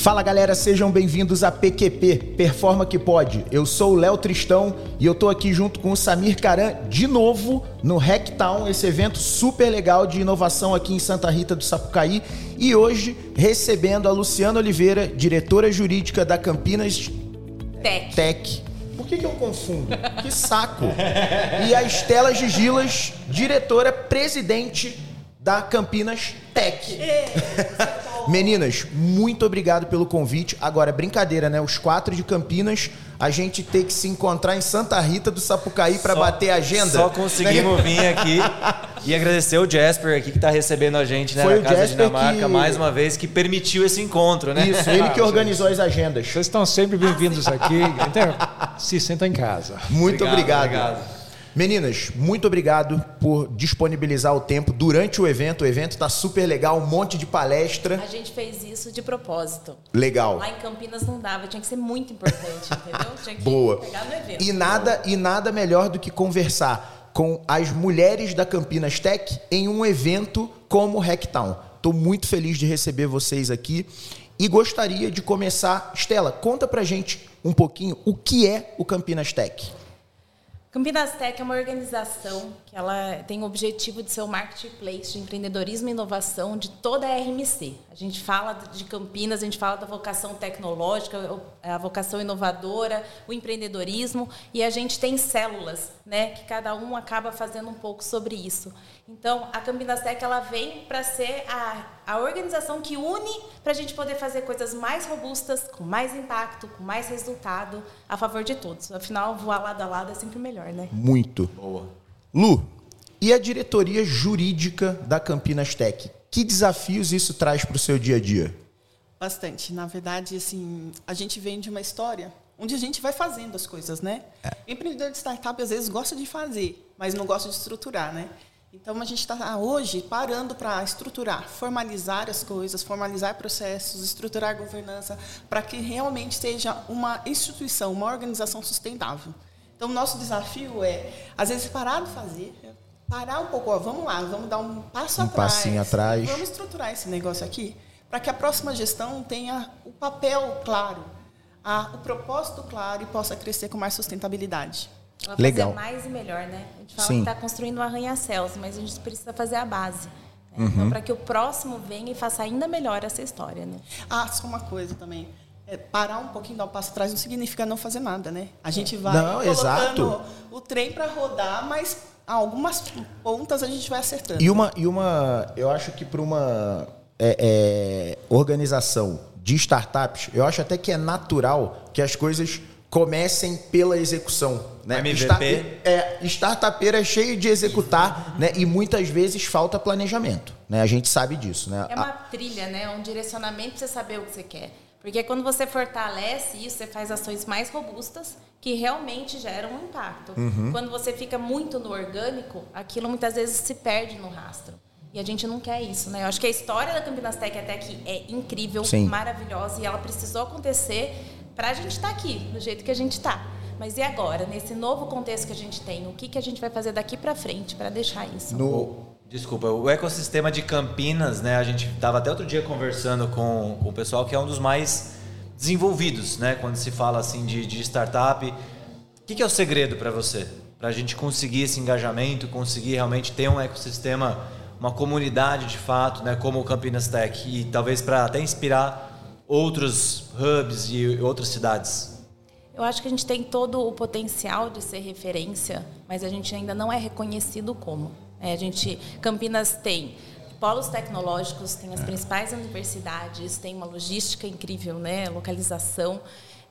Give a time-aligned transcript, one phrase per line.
[0.00, 3.44] Fala galera, sejam bem-vindos a PQP, Performa que Pode.
[3.52, 7.06] Eu sou o Léo Tristão e eu tô aqui junto com o Samir Caran de
[7.06, 12.22] novo no Hacktown, esse evento super legal de inovação aqui em Santa Rita do Sapucaí.
[12.56, 17.10] E hoje recebendo a Luciana Oliveira, diretora jurídica da Campinas
[17.82, 18.14] Tech.
[18.16, 18.64] Tech.
[18.96, 19.94] Por que, que eu confundo?
[20.22, 20.86] Que saco!
[21.68, 24.98] E a Estela Gigilas, diretora presidente
[25.38, 26.98] da Campinas Tech.
[28.30, 30.56] Meninas, muito obrigado pelo convite.
[30.60, 31.60] Agora, brincadeira, né?
[31.60, 35.98] Os quatro de Campinas, a gente tem que se encontrar em Santa Rita do Sapucaí
[35.98, 36.90] para bater a agenda.
[36.98, 38.38] Só conseguimos vir aqui
[39.04, 41.76] e agradecer o Jasper aqui que está recebendo a gente né, Foi na o Casa
[41.88, 44.68] Jasper Dinamarca, que- mais uma vez, que permitiu esse encontro, né?
[44.68, 46.26] Isso, ele que organizou as agendas.
[46.26, 47.80] Vocês estão sempre bem-vindos aqui.
[48.10, 48.34] Então,
[48.78, 49.74] se sentam em casa.
[49.90, 50.64] Muito obrigado.
[50.66, 51.19] Obrigado, obrigado.
[51.54, 55.62] Meninas, muito obrigado por disponibilizar o tempo durante o evento.
[55.62, 58.00] O evento tá super legal, um monte de palestra.
[58.00, 59.76] A gente fez isso de propósito.
[59.92, 60.38] Legal.
[60.38, 63.10] Lá em Campinas não dava, tinha que ser muito importante, entendeu?
[63.22, 63.78] Tinha que Boa.
[63.78, 64.42] pegar no evento.
[64.42, 69.68] E nada, e nada melhor do que conversar com as mulheres da Campinas Tech em
[69.68, 71.56] um evento como o Hacktown.
[71.76, 73.84] Estou muito feliz de receber vocês aqui
[74.38, 75.92] e gostaria de começar.
[75.94, 79.79] Estela, conta pra gente um pouquinho o que é o Campinas Tech.
[80.70, 85.18] Campinas Tech é uma organização que ela tem o objetivo de ser o marketplace de
[85.18, 87.74] empreendedorismo e inovação de toda a RMC.
[87.90, 93.32] A gente fala de Campinas, a gente fala da vocação tecnológica, a vocação inovadora, o
[93.32, 98.36] empreendedorismo e a gente tem células, né, que cada um acaba fazendo um pouco sobre
[98.36, 98.72] isso.
[99.08, 103.74] Então, a Campinas Tech ela vem para ser a, a organização que une para a
[103.74, 108.54] gente poder fazer coisas mais robustas, com mais impacto, com mais resultado, a favor de
[108.54, 108.92] todos.
[108.92, 110.88] Afinal, voar lado a lado é sempre melhor, né?
[110.92, 111.48] Muito.
[111.48, 111.99] Boa.
[112.32, 112.64] Lu,
[113.20, 116.08] e a diretoria jurídica da Campinas Tech?
[116.30, 118.54] Que desafios isso traz para o seu dia a dia?
[119.18, 119.72] Bastante.
[119.72, 123.66] Na verdade, assim, a gente vem de uma história onde a gente vai fazendo as
[123.66, 124.22] coisas, né?
[124.66, 128.28] O empreendedor de startup às vezes gosta de fazer, mas não gosta de estruturar, né?
[128.72, 134.54] Então a gente está hoje parando para estruturar, formalizar as coisas, formalizar processos, estruturar a
[134.54, 135.18] governança,
[135.48, 139.34] para que realmente seja uma instituição, uma organização sustentável.
[139.80, 142.54] Então o nosso desafio é, às vezes, parar de fazer,
[143.08, 146.26] parar um pouco, ó, vamos lá, vamos dar um passo Um atrás, passinho atrás.
[146.28, 147.74] vamos estruturar esse negócio aqui
[148.10, 151.02] para que a próxima gestão tenha o papel claro,
[151.64, 154.90] a, o propósito claro e possa crescer com mais sustentabilidade.
[155.26, 155.72] Ela Legal.
[155.72, 156.66] fazer mais e melhor, né?
[156.76, 157.14] A gente fala Sim.
[157.24, 160.08] que está construindo um arranha-céus, mas a gente precisa fazer a base.
[160.08, 160.12] né?
[160.58, 160.66] Uhum.
[160.66, 163.78] Então, para que o próximo venha e faça ainda melhor essa história, né?
[164.10, 165.26] Ah, só uma coisa também.
[165.70, 168.48] É, parar um pouquinho, dar um passo atrás, não significa não fazer nada, né?
[168.62, 170.20] A gente vai Não, colocando exato.
[170.50, 172.82] o trem para rodar, mas algumas
[173.22, 174.42] pontas a gente vai acertando.
[174.42, 180.44] E uma, e uma eu acho que para uma é, é, organização de startups, eu
[180.44, 182.60] acho até que é natural que as coisas
[182.90, 184.64] comecem pela execução.
[184.84, 184.98] Né?
[184.98, 185.22] MVP.
[185.22, 185.42] Start-
[185.84, 188.50] é, startupeira é cheio de executar, né?
[188.56, 190.52] E muitas vezes falta planejamento.
[190.68, 190.82] Né?
[190.82, 191.70] A gente sabe disso.
[191.70, 191.86] Né?
[191.88, 192.88] É uma trilha, né?
[192.88, 194.72] Um direcionamento para você saber o que você quer.
[195.00, 200.38] Porque quando você fortalece isso, você faz ações mais robustas que realmente geram um impacto.
[200.38, 200.70] Uhum.
[200.70, 204.74] Quando você fica muito no orgânico, aquilo muitas vezes se perde no rastro.
[205.12, 206.22] E a gente não quer isso, né?
[206.22, 209.06] Eu acho que a história da Campinas Tech até aqui é incrível, Sim.
[209.06, 211.16] maravilhosa e ela precisou acontecer
[211.56, 213.44] para a gente estar aqui, do jeito que a gente está.
[213.78, 216.60] Mas e agora, nesse novo contexto que a gente tem, o que, que a gente
[216.60, 218.56] vai fazer daqui para frente para deixar isso?
[218.56, 221.54] No, Desculpa, o ecossistema de Campinas, né?
[221.54, 224.58] A gente estava até outro dia conversando com, com o pessoal que é um dos
[224.58, 225.12] mais
[225.56, 226.56] desenvolvidos, né?
[226.56, 228.44] Quando se fala assim de, de startup.
[228.44, 228.54] O
[229.24, 230.48] que, que é o segredo para você?
[230.80, 234.48] Para a gente conseguir esse engajamento, conseguir realmente ter um ecossistema,
[234.80, 236.34] uma comunidade de fato, né?
[236.34, 242.20] Como o Campinas Tech e talvez para até inspirar outros hubs e outras cidades.
[242.74, 246.52] Eu acho que a gente tem todo o potencial de ser referência, mas a gente
[246.52, 248.29] ainda não é reconhecido como.
[248.40, 250.14] É, a gente, Campinas tem
[250.58, 255.28] polos tecnológicos, tem as principais universidades, tem uma logística incrível, né?
[255.28, 256.20] Localização.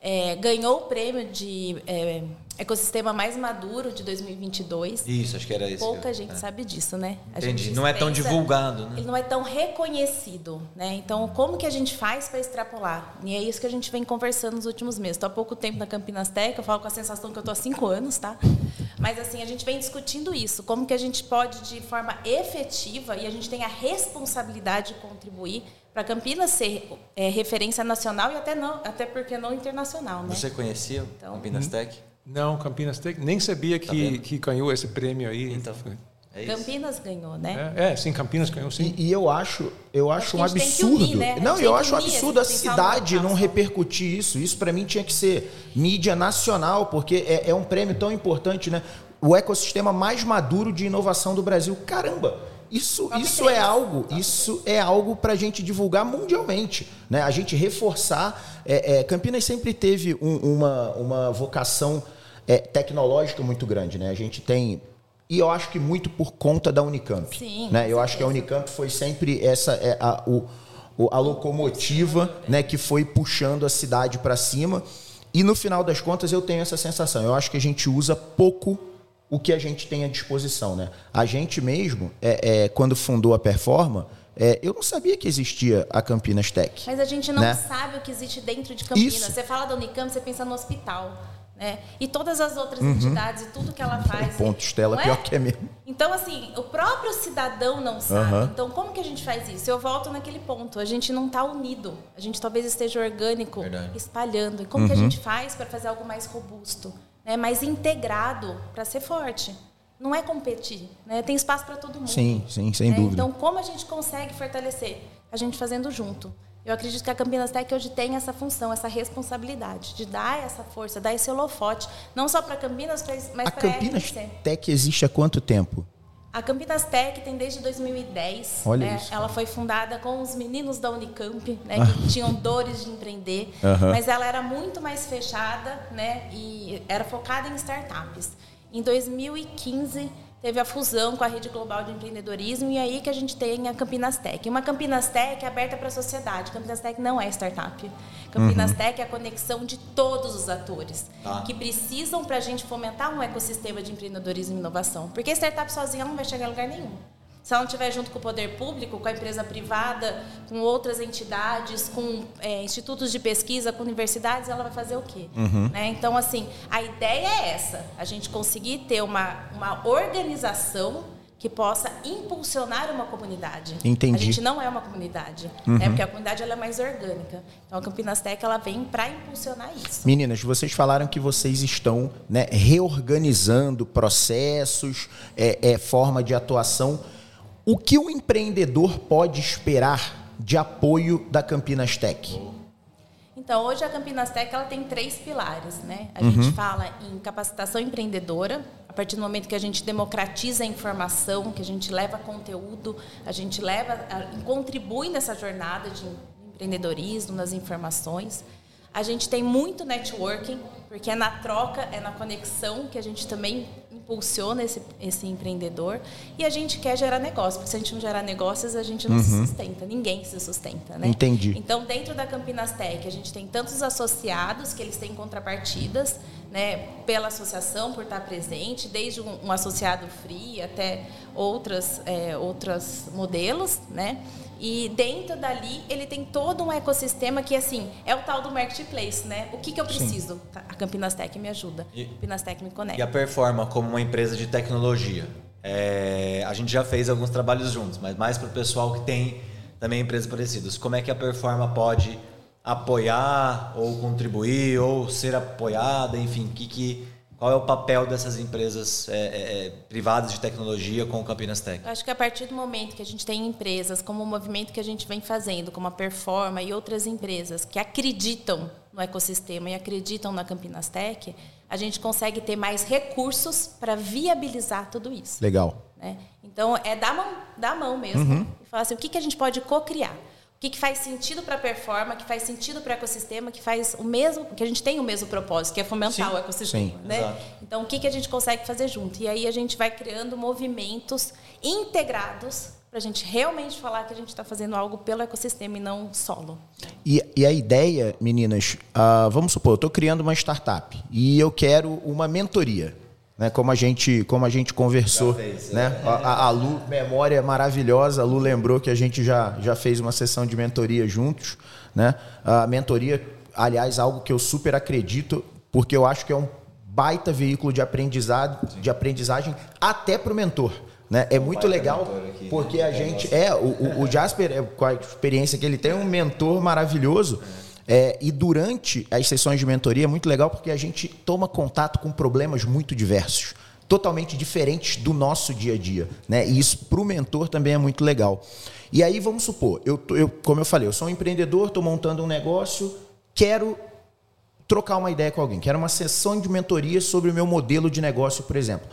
[0.01, 2.23] É, ganhou o prêmio de é,
[2.57, 5.05] ecossistema mais maduro de 2022.
[5.05, 5.83] Isso, acho que era isso.
[5.83, 6.13] Pouca É.
[6.13, 7.17] gente sabe disso, né?
[7.35, 7.71] A Entendi.
[7.71, 8.93] Não é tão divulgado, né?
[8.97, 10.93] Ele não é tão reconhecido, né?
[10.93, 13.17] Então, como que a gente faz para extrapolar?
[13.25, 15.17] E é isso que a gente vem conversando nos últimos meses.
[15.17, 17.51] Estou há pouco tempo na Campinas Tech, eu falo com a sensação que eu estou
[17.51, 18.37] há cinco anos, tá?
[18.99, 20.61] Mas, assim, a gente vem discutindo isso.
[20.63, 24.99] Como que a gente pode, de forma efetiva, e a gente tem a responsabilidade de
[24.99, 25.63] contribuir
[25.93, 30.35] para Campinas ser é, referência nacional e até, não, até porque não internacional, né?
[30.35, 31.97] Você conhecia Então- Campinas Tech?
[32.25, 34.19] Não, Campinas Tech, nem sabia Tá que, vendo?
[34.21, 35.51] que ganhou esse prêmio aí.
[35.53, 35.73] Então,
[36.43, 36.45] É.
[36.45, 37.73] Campinas ganhou, né?
[37.75, 38.93] É, é, sim, Campinas ganhou sim.
[38.97, 40.95] E, e eu acho, eu acho Acho um absurdo.
[40.95, 41.35] unir, né?
[41.41, 44.37] Não, eu acho um absurdo a cidade não repercutir isso.
[44.39, 48.69] Isso pra mim tinha que ser mídia nacional, porque é, é um prêmio tão importante,
[48.69, 48.81] né?
[49.21, 51.75] O ecossistema mais maduro de inovação do Brasil.
[51.85, 52.37] Caramba!
[52.71, 57.23] Isso, isso é algo, isso é algo para a gente divulgar mundialmente, né?
[57.23, 58.61] A gente reforçar.
[58.63, 62.03] é, é, Campinas sempre teve um- uma, uma vocação
[62.47, 64.09] é, tecnológica muito grande, né?
[64.09, 64.79] A gente tem
[65.29, 67.85] e eu acho que muito por conta da Unicamp, Sim, né?
[67.89, 70.47] Eu acho que a Unicamp foi sempre essa é, a, o-
[71.11, 72.63] a locomotiva, né?
[72.63, 74.81] Que foi puxando a cidade para cima.
[75.31, 77.23] E no final das contas eu tenho essa sensação.
[77.23, 78.77] Eu acho que a gente usa pouco
[79.29, 80.89] o que a gente tem à disposição, né?
[81.13, 85.85] A gente mesmo, é, é, quando fundou a Performa, é, eu não sabia que existia
[85.91, 86.83] a Campinas Tech.
[86.87, 87.53] Mas a gente não Né?
[87.53, 89.13] sabe o que existe dentro de Campinas.
[89.13, 89.31] Isso.
[89.31, 91.15] Você fala da Unicamp, você pensa no hospital.
[91.59, 91.77] Né?
[91.99, 94.39] E todas as outras entidades e tudo que ela faz.
[94.39, 94.45] Uhum.
[94.45, 95.03] Ponto, Estela, é?
[95.03, 95.67] pior que é mesmo.
[95.85, 98.21] Então, assim, o próprio cidadão não sabe.
[98.33, 98.49] Aham.
[98.53, 99.69] Então, como que a gente faz isso?
[99.69, 100.79] Eu volto naquele ponto.
[100.79, 101.97] A gente não está unido.
[102.15, 103.91] A gente talvez esteja orgânico, Verdade.
[103.97, 104.63] espalhando.
[104.63, 104.89] E como Uhum.
[104.89, 106.93] que a gente faz para fazer algo mais robusto,
[107.25, 107.35] né?
[107.35, 109.53] mais integrado, para ser forte?
[109.99, 110.89] Não é competir.
[111.05, 111.21] Né?
[111.21, 112.09] Tem espaço para todo mundo.
[112.09, 112.95] Sim, sim, sem né?
[112.95, 113.21] dúvida.
[113.21, 115.01] Então, como a gente consegue fortalecer?
[115.29, 116.33] A gente fazendo junto.
[116.65, 120.63] Eu acredito que a Campinas Tech hoje tem essa função, essa responsabilidade de dar essa
[120.63, 123.03] força, dar esse holofote, não só para Campinas,
[123.33, 124.29] mas a para a Campinas RNC.
[124.43, 125.85] Tech existe há quanto tempo?
[126.31, 128.61] A Campinas Tech tem desde 2010.
[128.65, 128.95] Olha né?
[128.97, 129.11] isso.
[129.11, 133.51] Ela foi fundada com os meninos da Unicamp, né, que tinham dores de empreender,
[133.91, 138.31] mas ela era muito mais fechada, né, e era focada em startups.
[138.71, 140.11] Em 2015
[140.41, 143.67] teve a fusão com a Rede Global de Empreendedorismo e aí que a gente tem
[143.67, 144.47] a Campinas Tech.
[144.47, 146.51] Uma Campinas Tech aberta para a sociedade.
[146.51, 147.89] Campinas Tech não é startup.
[148.31, 151.41] Campinas Tech é a conexão de todos os atores Tá.
[151.41, 155.09] que precisam para a gente fomentar um ecossistema de empreendedorismo e inovação.
[155.09, 156.91] Porque startup sozinha não vai chegar a lugar nenhum.
[157.43, 160.99] Se ela não estiver junto com o poder público, com a empresa privada, com outras
[160.99, 165.27] entidades, com é, institutos de pesquisa, com universidades, ela vai fazer o quê?
[165.71, 165.87] Né?
[165.87, 171.03] Então, assim, a ideia é essa: a gente conseguir ter uma, uma organização
[171.39, 173.77] que possa impulsionar uma comunidade.
[173.85, 174.15] Entendi.
[174.15, 175.87] A gente não é uma comunidade, né?
[175.87, 177.41] porque a comunidade ela é mais orgânica.
[177.65, 180.05] Então, a Campinas Tech ela vem para impulsionar isso.
[180.05, 185.07] Meninas, vocês falaram que vocês estão né, reorganizando processos,
[185.37, 186.99] é, é, forma de atuação.
[187.71, 192.41] O que o empreendedor pode esperar de apoio da Campinas Tech?
[193.37, 196.07] Então, hoje a Campinas Tech ela tem três pilares, né?
[196.15, 196.31] A Uhum.
[196.31, 201.51] gente fala em capacitação empreendedora, a partir do momento que a gente democratiza a informação,
[201.51, 206.07] que a gente leva conteúdo, a gente leva, a- contribui nessa jornada de
[206.47, 208.43] empreendedorismo, nas informações.
[208.91, 213.27] A gente tem muito networking, porque é na troca, é na conexão que a gente
[213.27, 216.01] também impulsiona esse, esse empreendedor.
[216.35, 219.07] E a gente quer gerar negócio, porque se a gente não gerar negócios, a gente
[219.07, 221.07] não se sustenta, ninguém se sustenta, né?
[221.07, 221.53] Entendi.
[221.55, 226.19] Então, dentro da Campinas Tech, a gente tem tantos associados que eles têm contrapartidas,
[226.51, 233.03] né, pela associação por estar presente, desde um, um associado free até outras, é, outros
[233.13, 234.23] modelos, né?
[234.59, 239.25] E dentro dali ele tem todo um ecossistema que assim é o tal do marketplace,
[239.27, 239.47] né?
[239.53, 240.41] O que, que eu preciso?
[240.51, 241.87] Tá, A Campinas Tech me ajuda.
[241.93, 243.07] E- A Campinas Tech me E a conecta.
[243.07, 245.27] Performa como uma empresa de tecnologia?
[245.63, 249.41] É, a gente já fez alguns trabalhos juntos, mas mais para o pessoal que tem
[249.79, 250.77] também empresas parecidas.
[250.77, 252.17] Como é que a Performa pode
[252.63, 257.07] apoiar ou contribuir ou ser apoiada, enfim, que, que,
[257.39, 261.61] qual é o papel dessas empresas é, é, é, privadas de tecnologia com o Campinas
[261.61, 261.81] Tech?
[261.85, 264.73] Eu acho que a partir do momento que a gente tem empresas, como o movimento
[264.73, 269.69] que a gente vem fazendo, como a Performa e outras empresas que acreditam no ecossistema
[269.69, 271.33] e acreditam na Campinas Tech,
[271.69, 275.41] a gente consegue ter mais recursos para viabilizar tudo isso.
[275.41, 275.81] Legal.
[275.95, 276.17] né?
[276.43, 278.45] Então, é dar a mão, dar mão mesmo.
[278.61, 280.13] E falar assim, o que, que a gente pode co-criar?
[280.59, 283.61] O que, que faz sentido para a performance, que faz sentido para o ecossistema, que
[283.61, 286.37] faz o mesmo, que a gente tem o mesmo propósito, que é fomentar Sim, o
[286.37, 286.89] ecossistema.
[286.89, 287.19] sim, né?
[287.19, 287.41] exato.
[287.61, 289.23] Então, o que, que a gente consegue fazer junto?
[289.23, 294.17] E aí a gente vai criando movimentos integrados para a gente realmente falar que a
[294.17, 296.57] gente está fazendo algo pelo ecossistema e não solo.
[297.05, 301.49] E, e a ideia, meninas, ah, vamos supor, eu estou criando uma startup e eu
[301.49, 302.97] quero uma mentoria.
[303.39, 305.97] Né, como a gente como a gente conversou, fez, né?
[306.05, 310.01] A, a- a Lu, memória maravilhosa, a Lu lembrou que a gente já, já fez
[310.01, 311.57] uma sessão de mentoria juntos,
[311.95, 312.15] né?
[312.43, 315.41] A mentoria, aliás, algo que eu super acredito,
[315.71, 316.49] porque eu acho que é um
[316.85, 320.73] baita veículo de aprendizado, de aprendizagem até para o mentor.
[321.09, 321.25] Né?
[321.31, 322.49] É muito legal aqui, né?
[322.51, 325.95] porque a gente é o, o- Jasper é, com a experiência que ele tem é
[325.95, 327.41] um mentor maravilhoso
[327.91, 331.97] é, e durante as sessões de mentoria é muito legal porque a gente toma contato
[331.97, 333.55] com problemas muito diversos
[333.87, 336.47] totalmente diferentes do nosso dia a dia, né?
[336.47, 338.45] E isso para o mentor também é muito legal.
[338.93, 342.23] E aí vamos supor, eu, eu como eu falei, eu sou um empreendedor, estou montando
[342.23, 342.95] um negócio,
[343.33, 343.75] quero
[344.67, 347.99] trocar uma ideia com alguém, quero uma sessão de mentoria sobre o meu modelo de
[347.99, 348.87] negócio, por exemplo.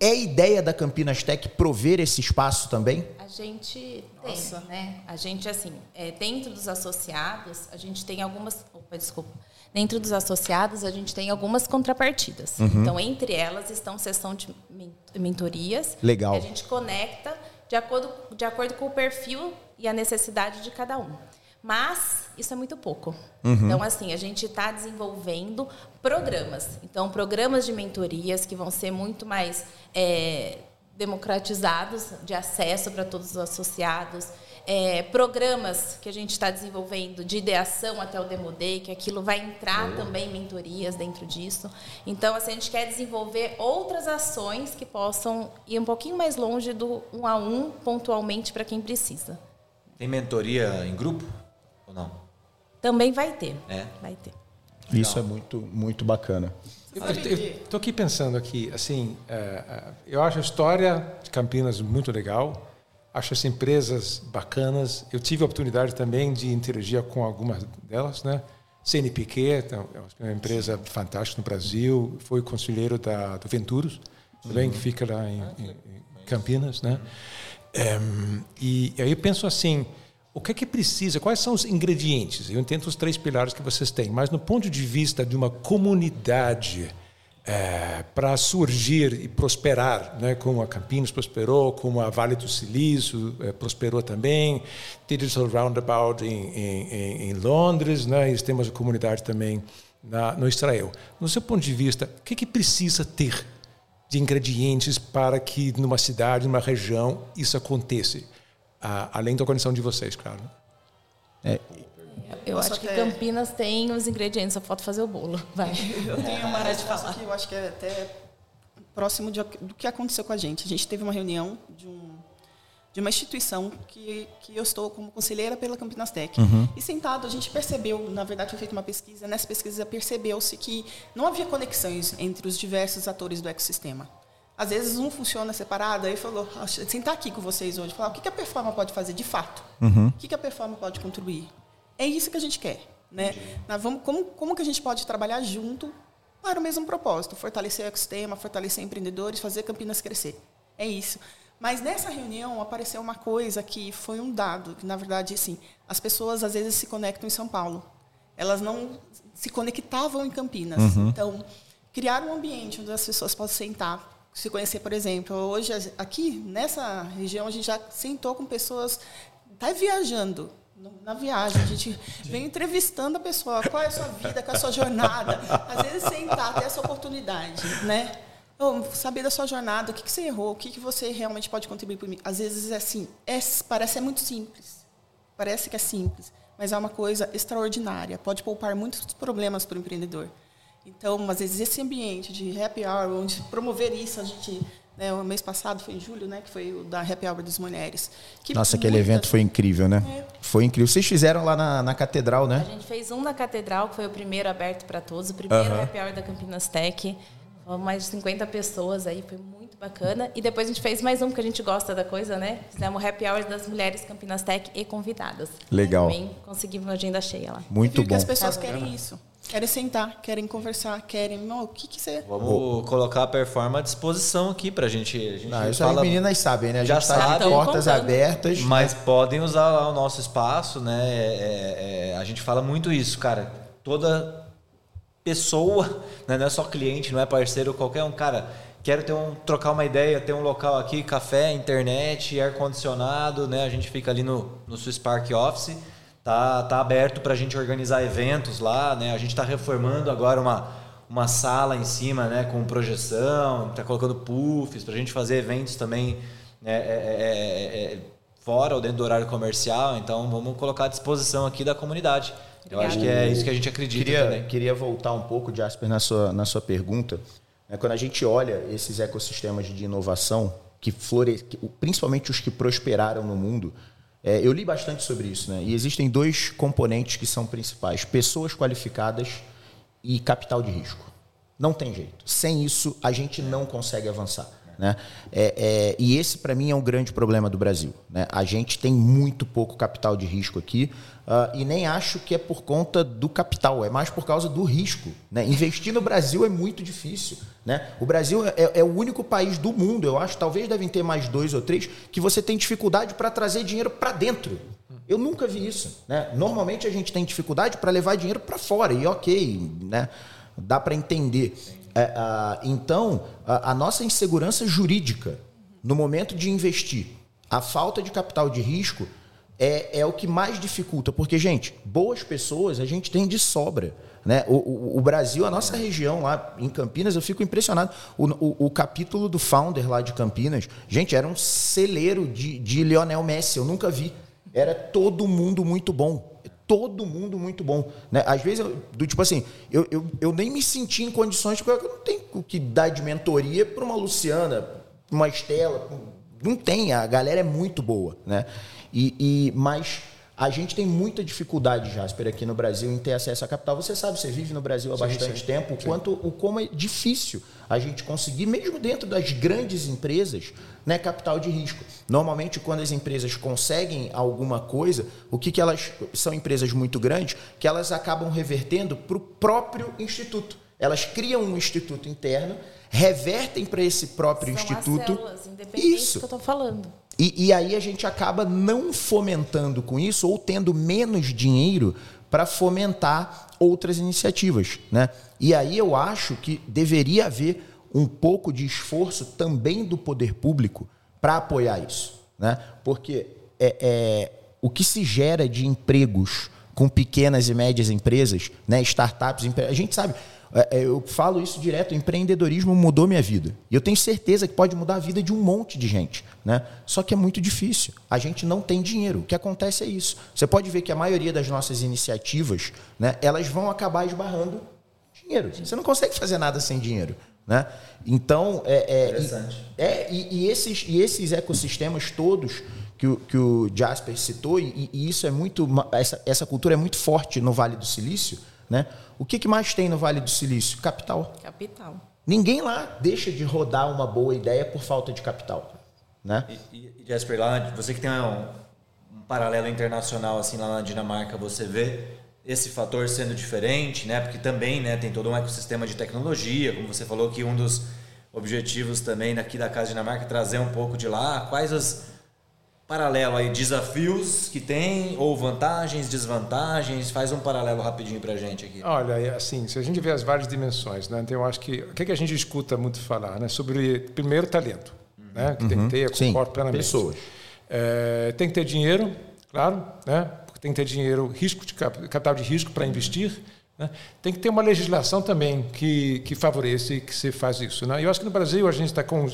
[0.00, 3.06] É ideia da Campinas Tech prover esse espaço também?
[3.18, 4.60] A gente tem, Nossa.
[4.60, 5.00] né?
[5.06, 8.64] A gente, assim, é, dentro dos associados, a gente tem algumas.
[8.72, 9.30] Opa, desculpa.
[9.72, 12.58] Dentro dos associados, a gente tem algumas contrapartidas.
[12.58, 12.82] Uhum.
[12.82, 14.54] Então, entre elas estão sessão de
[15.14, 15.98] mentorias.
[16.02, 16.32] Legal.
[16.32, 17.36] Que a gente conecta
[17.68, 21.12] de acordo, de acordo com o perfil e a necessidade de cada um.
[21.62, 23.14] Mas isso é muito pouco.
[23.44, 23.52] Uhum.
[23.52, 25.68] Então, assim, a gente está desenvolvendo
[26.00, 26.78] programas.
[26.82, 30.58] Então, programas de mentorias que vão ser muito mais é,
[30.98, 34.26] democratizados, de acesso para todos os associados.
[34.66, 39.22] É, programas que a gente está desenvolvendo de ideação até o Demo Day, que aquilo
[39.22, 41.70] vai entrar também mentorias dentro disso.
[42.06, 46.74] Então, assim, a gente quer desenvolver outras ações que possam ir um pouquinho mais longe
[46.74, 49.38] do um a um, pontualmente, para quem precisa.
[49.96, 51.24] Tem mentoria em grupo
[51.86, 52.10] ou não?
[52.82, 53.56] Também vai ter.
[53.70, 53.86] É?
[54.02, 54.34] Vai ter.
[54.92, 56.52] Isso é muito, muito bacana.
[57.62, 62.70] Estou aqui pensando aqui, assim, é, é, eu acho a história de Campinas muito legal,
[63.12, 65.04] acho as empresas bacanas.
[65.12, 68.42] Eu tive a oportunidade também de interagir com algumas delas, né?
[68.82, 69.86] CNPq, então,
[70.18, 74.00] é uma empresa fantástica no Brasil, foi conselheiro da, do Venturos,
[74.42, 76.98] também, que fica lá em, em, em Campinas, né?
[77.74, 77.98] É,
[78.60, 79.84] e aí eu penso assim,
[80.38, 81.18] o que é que precisa?
[81.18, 82.48] Quais são os ingredientes?
[82.48, 85.50] Eu entendo os três pilares que vocês têm, mas no ponto de vista de uma
[85.50, 86.94] comunidade
[87.44, 93.34] é, para surgir e prosperar, né, como a Campinas prosperou, como a Vale do Silício
[93.40, 94.62] é, prosperou também,
[95.08, 99.60] Digital Roundabout em, em, em Londres, né, e temos a comunidade também
[100.04, 100.92] na, no Israel.
[101.20, 103.44] No seu ponto de vista, o que, é que precisa ter
[104.08, 108.20] de ingredientes para que numa cidade, numa região, isso aconteça?
[108.80, 110.40] Além da condição de vocês, claro.
[111.44, 111.60] É,
[112.44, 115.40] eu acho que Campinas tem os ingredientes, só falta fazer o bolo.
[115.54, 115.72] Vai.
[116.06, 118.16] Eu tenho uma resposta que eu acho que é até
[118.94, 120.64] próximo de, do que aconteceu com a gente.
[120.64, 122.10] A gente teve uma reunião de, um,
[122.92, 126.38] de uma instituição que, que eu estou como conselheira pela Campinas Tech.
[126.40, 126.68] Uhum.
[126.76, 130.84] E sentado, a gente percebeu, na verdade, foi feita uma pesquisa, nessa pesquisa percebeu-se que
[131.14, 134.08] não havia conexões entre os diversos atores do ecossistema.
[134.58, 138.28] Às vezes um funciona separado, aí falou, sentar aqui com vocês hoje, falar o que
[138.28, 140.08] a performance pode fazer de fato, uhum.
[140.08, 141.48] o que a performance pode contribuir.
[141.96, 142.80] É isso que a gente quer.
[143.10, 143.34] Né?
[143.80, 145.94] vamos, como, como que a gente pode trabalhar junto
[146.42, 147.36] para o mesmo propósito?
[147.36, 150.38] Fortalecer o ecossistema, fortalecer empreendedores, fazer Campinas crescer.
[150.76, 151.20] É isso.
[151.60, 155.56] Mas nessa reunião apareceu uma coisa que foi um dado, que na verdade, assim,
[155.88, 157.82] as pessoas às vezes se conectam em São Paulo.
[158.36, 158.98] Elas não
[159.34, 160.96] se conectavam em Campinas.
[160.96, 161.08] Uhum.
[161.08, 161.44] Então,
[161.92, 165.36] criar um ambiente onde as pessoas possam sentar, se conhecer, por exemplo.
[165.36, 169.00] Hoje, aqui, nessa região, a gente já sentou com pessoas,
[169.52, 170.50] está viajando,
[171.02, 174.56] na viagem, a gente vem entrevistando a pessoa, qual é a sua vida, qual é
[174.56, 175.40] a sua jornada.
[175.68, 178.12] Às vezes sentar, ter essa oportunidade, né?
[178.56, 181.50] Ou saber da sua jornada, o que, que você errou, o que, que você realmente
[181.50, 182.18] pode contribuir para mim.
[182.24, 184.86] Às vezes é assim, é, parece ser muito simples.
[185.36, 188.18] Parece que é simples, mas é uma coisa extraordinária.
[188.18, 190.28] Pode poupar muitos problemas para o empreendedor.
[190.96, 194.60] Então, às vezes, esse ambiente de happy hour, onde promover isso, a gente.
[194.96, 196.40] Né, o mês passado foi em julho, né?
[196.40, 198.10] Que foi o da Happy Hour das Mulheres.
[198.52, 199.12] Nossa, aquele muita...
[199.12, 200.02] evento foi incrível, né?
[200.08, 200.24] É.
[200.40, 200.88] Foi incrível.
[200.88, 202.66] Vocês fizeram lá na, na Catedral, né?
[202.66, 205.70] A gente fez um na Catedral, que foi o primeiro aberto para todos, o primeiro
[205.70, 205.82] uh -huh.
[205.84, 207.16] Happy Hour da Campinas Tech.
[207.78, 210.30] Mais de 50 pessoas aí, foi muito bacana.
[210.34, 212.60] E depois a gente fez mais um, que a gente gosta da coisa, né?
[212.70, 215.50] Fizemos Happy Hour das Mulheres Campinas Tech e convidadas.
[215.70, 216.08] Legal.
[216.08, 217.62] Também conseguimos uma agenda cheia lá.
[217.70, 218.14] Muito bom.
[218.14, 219.20] as pessoas tá querem isso.
[219.48, 221.38] Querem sentar, querem conversar, querem.
[221.38, 222.22] Não, o que, que você.
[222.28, 225.16] Vamos colocar a performance à disposição aqui pra gente.
[225.16, 226.02] A gente Não, isso fala...
[226.02, 226.80] as meninas sabem, né?
[226.80, 228.02] A já sabe, tá portas contando.
[228.02, 228.60] abertas.
[228.60, 231.00] Mas podem usar lá o nosso espaço, né?
[231.02, 233.50] É, é, a gente fala muito isso, cara.
[233.82, 234.46] Toda
[235.24, 236.36] pessoa, né?
[236.36, 238.50] não é só cliente, não é parceiro, qualquer um, cara.
[238.82, 243.64] Quero ter um, trocar uma ideia, ter um local aqui, café, internet, ar-condicionado, né?
[243.64, 245.74] A gente fica ali no, no Swiss Park Office
[246.28, 249.14] Tá, tá aberto para a gente organizar eventos lá, né?
[249.14, 250.68] A gente está reformando agora uma,
[251.08, 252.44] uma sala em cima, né?
[252.44, 256.18] Com projeção, está colocando puffs para a gente fazer eventos também
[256.60, 256.70] né?
[256.70, 257.98] É, é, é, é,
[258.42, 259.96] fora ou dentro do horário comercial.
[259.96, 262.34] Então, vamos colocar à disposição aqui da comunidade.
[262.70, 264.46] Eu acho que é isso que a gente acredita queria, também.
[264.46, 267.18] Queria voltar um pouco, Jasper, na sua, na sua pergunta.
[267.66, 267.78] Né?
[267.78, 271.42] Quando a gente olha esses ecossistemas de inovação, que flore...
[271.80, 273.72] principalmente os que prosperaram no mundo,
[274.22, 275.62] é, eu li bastante sobre isso, né?
[275.62, 279.42] E existem dois componentes que são principais: pessoas qualificadas
[280.02, 281.10] e capital de risco.
[281.58, 282.24] Não tem jeito.
[282.24, 284.48] Sem isso, a gente não consegue avançar.
[284.78, 284.94] Né?
[285.32, 287.92] É, é, e esse, para mim, é um grande problema do Brasil.
[288.08, 288.26] Né?
[288.30, 290.90] A gente tem muito pouco capital de risco aqui
[291.26, 294.62] uh, e nem acho que é por conta do capital, é mais por causa do
[294.62, 295.10] risco.
[295.30, 295.44] Né?
[295.44, 297.38] Investir no Brasil é muito difícil.
[297.66, 297.88] Né?
[298.00, 301.28] O Brasil é, é, o único país do mundo, eu acho, talvez devem ter mais
[301.28, 304.58] dois ou três, que você tem dificuldade para trazer dinheiro para dentro.
[305.08, 306.04] Eu nunca vi isso.
[306.06, 306.30] Né?
[306.36, 310.08] Normalmente a gente tem dificuldade para levar dinheiro para fora, e ok, né?
[310.60, 311.56] dá para entender.
[311.56, 311.77] A,
[312.62, 315.38] então, a, a nossa insegurança jurídica
[315.82, 317.06] no momento de investir,
[317.50, 319.06] a falta de capital de risco
[319.58, 321.10] é, é o que mais dificulta.
[321.10, 323.94] Porque, gente, boas pessoas a gente tem de sobra.
[324.24, 324.44] Né?
[324.46, 327.90] O, o, o, Brasil, a nossa região lá em Campinas, eu fico impressionado.
[328.16, 332.84] O, o, o, capítulo do founder lá de Campinas, gente, era um celeiro de, de
[332.84, 334.12] Lionel Messi, eu nunca vi.
[334.52, 336.37] Era todo mundo muito bom
[336.68, 337.90] todo mundo muito bom.
[338.12, 338.22] Né?
[338.26, 341.66] Às vezes, eu, do tipo assim, eu, eu, eu nem me senti em condições de.
[341.66, 344.68] Eu não tenho o que dar de mentoria para uma Luciana,
[345.10, 345.88] uma Estela.
[346.40, 348.16] Não tem, a galera é muito boa.
[348.24, 348.44] Né?
[348.92, 350.02] E, e, mas
[350.36, 353.74] a gente tem muita dificuldade, Jasper, aqui no Brasil em ter acesso à capital.
[353.76, 356.60] Você sabe, você vive no Brasil há sim, bastante sim, tempo, o quanto o como
[356.60, 360.52] é difícil a gente conseguir, mesmo dentro das grandes empresas,
[360.86, 361.84] né, capital de risco.
[362.08, 367.36] Normalmente, quando as empresas conseguem alguma coisa, o que, que elas são empresas muito grandes,
[367.58, 370.56] que elas acabam revertendo para o próprio instituto.
[370.78, 372.56] Elas criam um instituto interno,
[372.88, 375.12] revertem para esse próprio são instituto.
[375.12, 376.90] As células, Isso que eu estou falando.
[377.18, 381.96] E, e aí a gente acaba não fomentando com isso ou tendo menos dinheiro
[382.30, 384.78] para fomentar outras iniciativas.
[384.90, 385.08] Né?
[385.40, 387.62] E aí eu acho que deveria haver
[387.94, 390.88] um pouco de esforço também do poder público
[391.20, 392.20] para apoiar isso.
[392.38, 392.58] Né?
[392.84, 393.26] Porque
[393.58, 399.50] é, é, o que se gera de empregos com pequenas e médias empresas, né, startups,
[399.68, 400.14] a gente sabe,
[400.70, 403.54] eu falo isso direto, o empreendedorismo mudou minha vida.
[403.70, 406.24] E eu tenho certeza que pode mudar a vida de um monte de gente.
[406.44, 406.62] Né?
[406.86, 407.92] Só que é muito difícil.
[408.08, 409.20] A gente não tem dinheiro.
[409.20, 410.16] O que acontece é isso.
[410.34, 414.62] Você pode ver que a maioria das nossas iniciativas, né, elas vão acabar esbarrando
[415.22, 415.50] dinheiro.
[415.54, 417.14] Você não consegue fazer nada sem dinheiro.
[417.46, 417.66] Né?
[418.06, 419.56] Então, é, é, Interessante.
[419.76, 422.62] E, é, e, e, esses, e esses ecossistemas todos
[422.96, 425.68] que o, que o Jasper citou, e, e isso é muito.
[425.92, 428.86] Essa, essa cultura é muito forte no Vale do Silício né?
[429.18, 430.78] O que, que mais tem no Vale do Silício?
[430.80, 431.32] Capital.
[431.42, 431.96] Capital.
[432.26, 435.74] Ninguém lá deixa de rodar uma boa ideia por falta de capital.
[436.22, 436.44] Né?
[436.72, 438.48] E, e Jasper, lá, você que tem um,
[439.16, 444.20] um paralelo internacional assim lá na Dinamarca, você vê esse fator sendo diferente, né?
[444.20, 447.82] Porque também, né, tem todo um ecossistema de tecnologia, como você falou que um dos
[448.32, 451.46] objetivos também aqui da Casa Dinamarca é trazer um pouco de lá.
[451.48, 452.06] Quais as
[452.88, 457.10] paralelo aí, desafios que tem, ou vantagens, desvantagens?
[457.10, 458.80] Faz um paralelo rapidinho para a gente aqui.
[458.82, 461.20] Olha, é assim, se a gente vê as várias dimensões, né?
[461.20, 463.46] Então, eu acho que o que, que a gente escuta muito falar, né?
[463.46, 465.24] Sobre, primeiro, talento, uhum.
[465.34, 465.54] né?
[465.56, 465.68] Que uhum.
[465.68, 466.78] tem que ter, eu concordo plenamente.
[466.78, 467.16] Pessoas.
[467.68, 469.14] É, tem que ter dinheiro,
[469.52, 470.24] claro, né?
[470.46, 473.38] Porque tem que ter dinheiro, risco de capital de risco para investir.
[473.78, 473.88] Né?
[474.20, 477.86] Tem que ter uma legislação também que, que favoreça que se faz isso.
[477.86, 478.04] Né?
[478.04, 479.26] Eu acho que no Brasil a gente está com,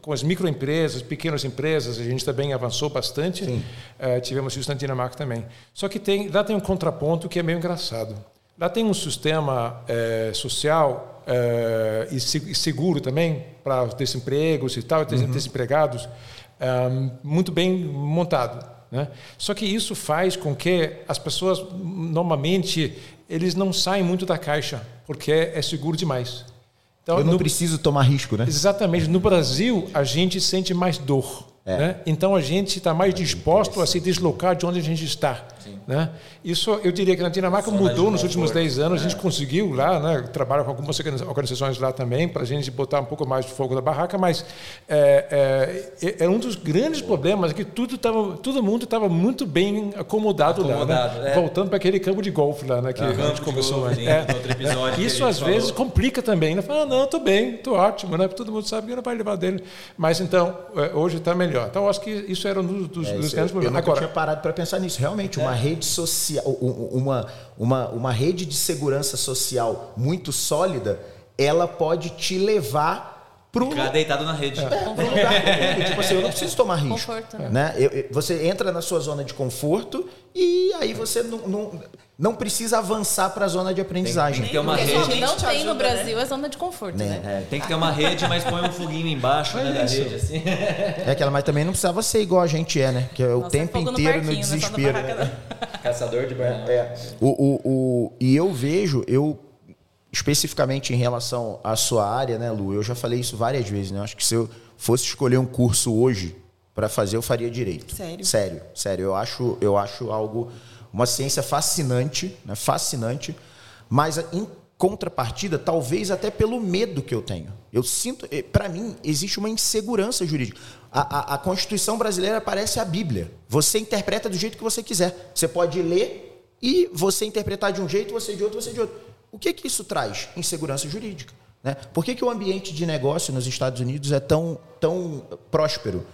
[0.00, 3.44] com as microempresas, pequenas empresas, a gente também avançou bastante.
[3.44, 5.44] Uh, tivemos isso na Dinamarca também.
[5.74, 8.14] Só que tem, lá tem um contraponto que é meio engraçado.
[8.56, 11.08] Lá tem um sistema uh, social
[12.10, 15.30] e seguro também para os desempregos e tal, uhum.
[15.30, 16.08] desempregados,
[17.22, 18.79] muito bem montado.
[18.90, 19.08] Né?
[19.38, 22.96] Só que isso faz com que as pessoas normalmente
[23.28, 26.44] eles não saem muito da caixa, porque é seguro demais.
[27.02, 27.38] Então, Eu não no...
[27.38, 28.44] preciso tomar risco, né?
[28.46, 29.08] Exatamente.
[29.08, 31.48] No Brasil, a gente sente mais dor.
[31.64, 31.76] É.
[31.76, 31.96] Né?
[32.06, 35.46] Então a gente está mais disposto a se deslocar de onde a gente está.
[35.86, 36.10] Né?
[36.44, 39.02] Isso eu diria que na Dinamarca mudou nos últimos 10 anos.
[39.02, 39.06] É.
[39.06, 43.00] A gente conseguiu lá, né, trabalha com algumas organizações lá também, para a gente botar
[43.00, 44.44] um pouco mais de fogo na barraca, mas
[44.88, 49.92] é, é, é um dos grandes problemas que tudo tava, todo mundo estava muito bem
[49.96, 51.22] acomodado, acomodado lá.
[51.22, 51.30] Né?
[51.32, 51.34] É.
[51.34, 54.06] Voltando para aquele campo de golfe lá, né, que a gente começou antes.
[54.06, 54.26] É.
[54.98, 55.54] Isso às falou.
[55.54, 56.54] vezes complica também.
[56.54, 56.62] Né?
[56.62, 58.28] Fala, ah, não, estou bem, estou ótimo, né?
[58.28, 59.62] todo mundo sabe que não vai levar dele.
[59.96, 61.68] Mas então, é, hoje está melhor.
[61.70, 63.72] Então, eu acho que isso era um dos, dos, é, grandes problemas.
[63.72, 64.98] Eu Agora, tinha parado para pensar nisso.
[65.00, 65.42] Realmente, é.
[65.42, 67.26] uma rede social, uma,
[67.58, 70.98] uma, uma rede de segurança social muito sólida,
[71.36, 73.19] ela pode te levar
[73.52, 74.60] pro Ficar deitado na rede.
[74.60, 75.80] É.
[75.80, 76.94] É, tipo assim, eu não preciso tomar risco.
[76.94, 77.48] Conforto, né?
[77.50, 77.74] né?
[77.76, 81.82] Eu, eu, você entra na sua zona de conforto e aí você não, não,
[82.16, 84.42] não precisa avançar para a zona de aprendizagem.
[84.42, 84.94] Tem, tem que ter uma rede.
[84.94, 86.22] A gente não tem no Brasil né?
[86.22, 87.20] a zona de conforto, né?
[87.24, 87.38] né?
[87.38, 90.14] É, tem que ter uma rede, mas põe um foguinho embaixo né, da rede.
[90.14, 90.42] Assim.
[90.46, 93.08] É aquela, mas também não precisava ser igual a gente é, né?
[93.14, 94.98] Que é o Nossa, é tempo inteiro no, no desespero.
[95.82, 96.70] Caçador de barraca.
[96.70, 96.94] É.
[97.20, 99.38] O, o, o, e eu vejo, eu
[100.12, 102.74] especificamente em relação à sua área, né, Lu?
[102.74, 104.00] Eu já falei isso várias vezes, né?
[104.00, 106.36] Acho que se eu fosse escolher um curso hoje
[106.74, 107.94] para fazer, eu faria direito.
[107.94, 108.24] Sério?
[108.24, 109.04] Sério, sério.
[109.04, 110.50] Eu acho, eu acho algo,
[110.92, 112.54] uma ciência fascinante, né?
[112.54, 113.36] Fascinante,
[113.88, 114.46] mas em
[114.80, 117.52] contrapartida, talvez até pelo medo que eu tenho.
[117.70, 120.58] Eu sinto, eh, para mim, existe uma insegurança jurídica.
[120.90, 123.30] A, a, a, Constituição brasileira parece a Bíblia.
[123.46, 125.32] Você interpreta do jeito que você quiser.
[125.34, 128.96] Você pode ler e você interpretar de um jeito, você de outro, você de outro.
[129.32, 130.28] O que, que isso traz?
[130.36, 131.32] Insegurança jurídica.
[131.62, 131.74] Né?
[131.74, 136.06] Por que, que o ambiente de negócio nos Estados Unidos é tão, tão próspero?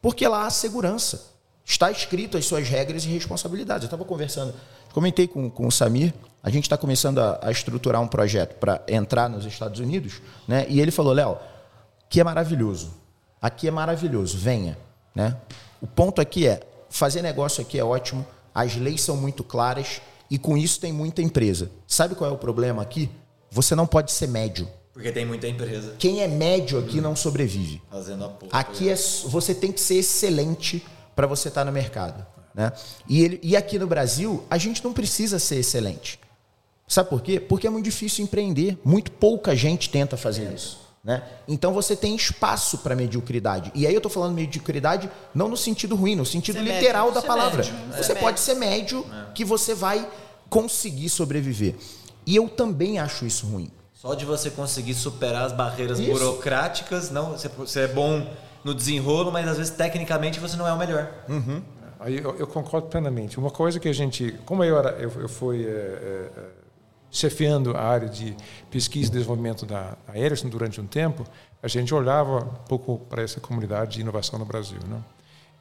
[0.00, 1.32] Porque lá há segurança.
[1.64, 3.84] Está escrito as suas regras e responsabilidades.
[3.84, 4.52] Eu estava conversando,
[4.92, 8.82] comentei com, com o Samir, a gente está começando a, a, estruturar um projeto para
[8.88, 10.66] entrar nos Estados Unidos, né?
[10.68, 11.38] e ele falou, Léo,
[12.08, 12.92] que é maravilhoso,
[13.40, 14.76] aqui é maravilhoso, venha.
[15.14, 15.36] Né?
[15.80, 20.02] O ponto aqui é, fazer negócio aqui é ótimo, as leis são muito claras,
[20.32, 21.70] e com isso tem muita empresa.
[21.86, 23.10] Sabe qual é o problema aqui?
[23.50, 24.66] Você não pode ser médio.
[24.90, 25.94] Porque tem muita empresa.
[25.98, 27.82] Quem é médio aqui não sobrevive.
[27.90, 28.50] Fazendo a porra.
[28.50, 30.82] Aqui é, você tem que ser excelente
[31.14, 32.26] para você estar tá no mercado.
[32.54, 32.72] Né?
[33.06, 36.18] E, ele, e aqui no Brasil, a gente não precisa ser excelente.
[36.88, 37.38] Sabe por quê?
[37.38, 38.78] Porque é muito difícil empreender.
[38.82, 40.80] Muito pouca gente tenta fazer isso.
[41.04, 41.20] Né?
[41.48, 43.72] Então você tem espaço para mediocridade.
[43.74, 47.20] E aí eu estou falando mediocridade não no sentido ruim, no sentido ser literal médio,
[47.20, 47.64] da palavra.
[47.64, 49.32] Médio, você pode ser médio é.
[49.32, 50.08] que você vai
[50.48, 51.74] conseguir sobreviver.
[52.24, 53.68] E eu também acho isso ruim.
[53.92, 56.10] Só de você conseguir superar as barreiras isso.
[56.10, 58.26] burocráticas, não, você é bom
[58.64, 61.10] no desenrolo, mas às vezes tecnicamente você não é o melhor.
[61.28, 61.62] Uhum.
[61.98, 63.38] Aí eu, eu, concordo plenamente.
[63.38, 66.30] Uma coisa que a gente, como eu era, eu, eu fui é, é,
[67.12, 68.34] chefiando a área de
[68.70, 71.24] pesquisa e desenvolvimento da, da Ericsson durante um tempo,
[71.62, 74.78] a gente olhava um pouco para essa comunidade de inovação no Brasil.
[74.88, 74.98] Né?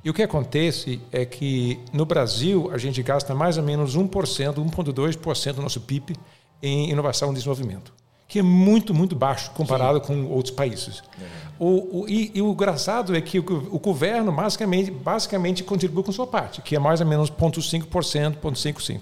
[0.04, 4.10] E o que acontece é que no Brasil a gente gasta mais ou menos 1%,
[4.10, 6.16] 1,2% do nosso PIB
[6.64, 7.94] em inovação e desenvolvimento,
[8.28, 10.06] que é muito, muito baixo comparado Sim.
[10.06, 11.04] com outros países.
[11.22, 11.26] É.
[11.60, 16.12] O, o, e, e, o engraçado é que o, o, governo basicamente, basicamente contribui com
[16.12, 19.02] sua parte, que é mais ou menos 0,5%, 0,55%.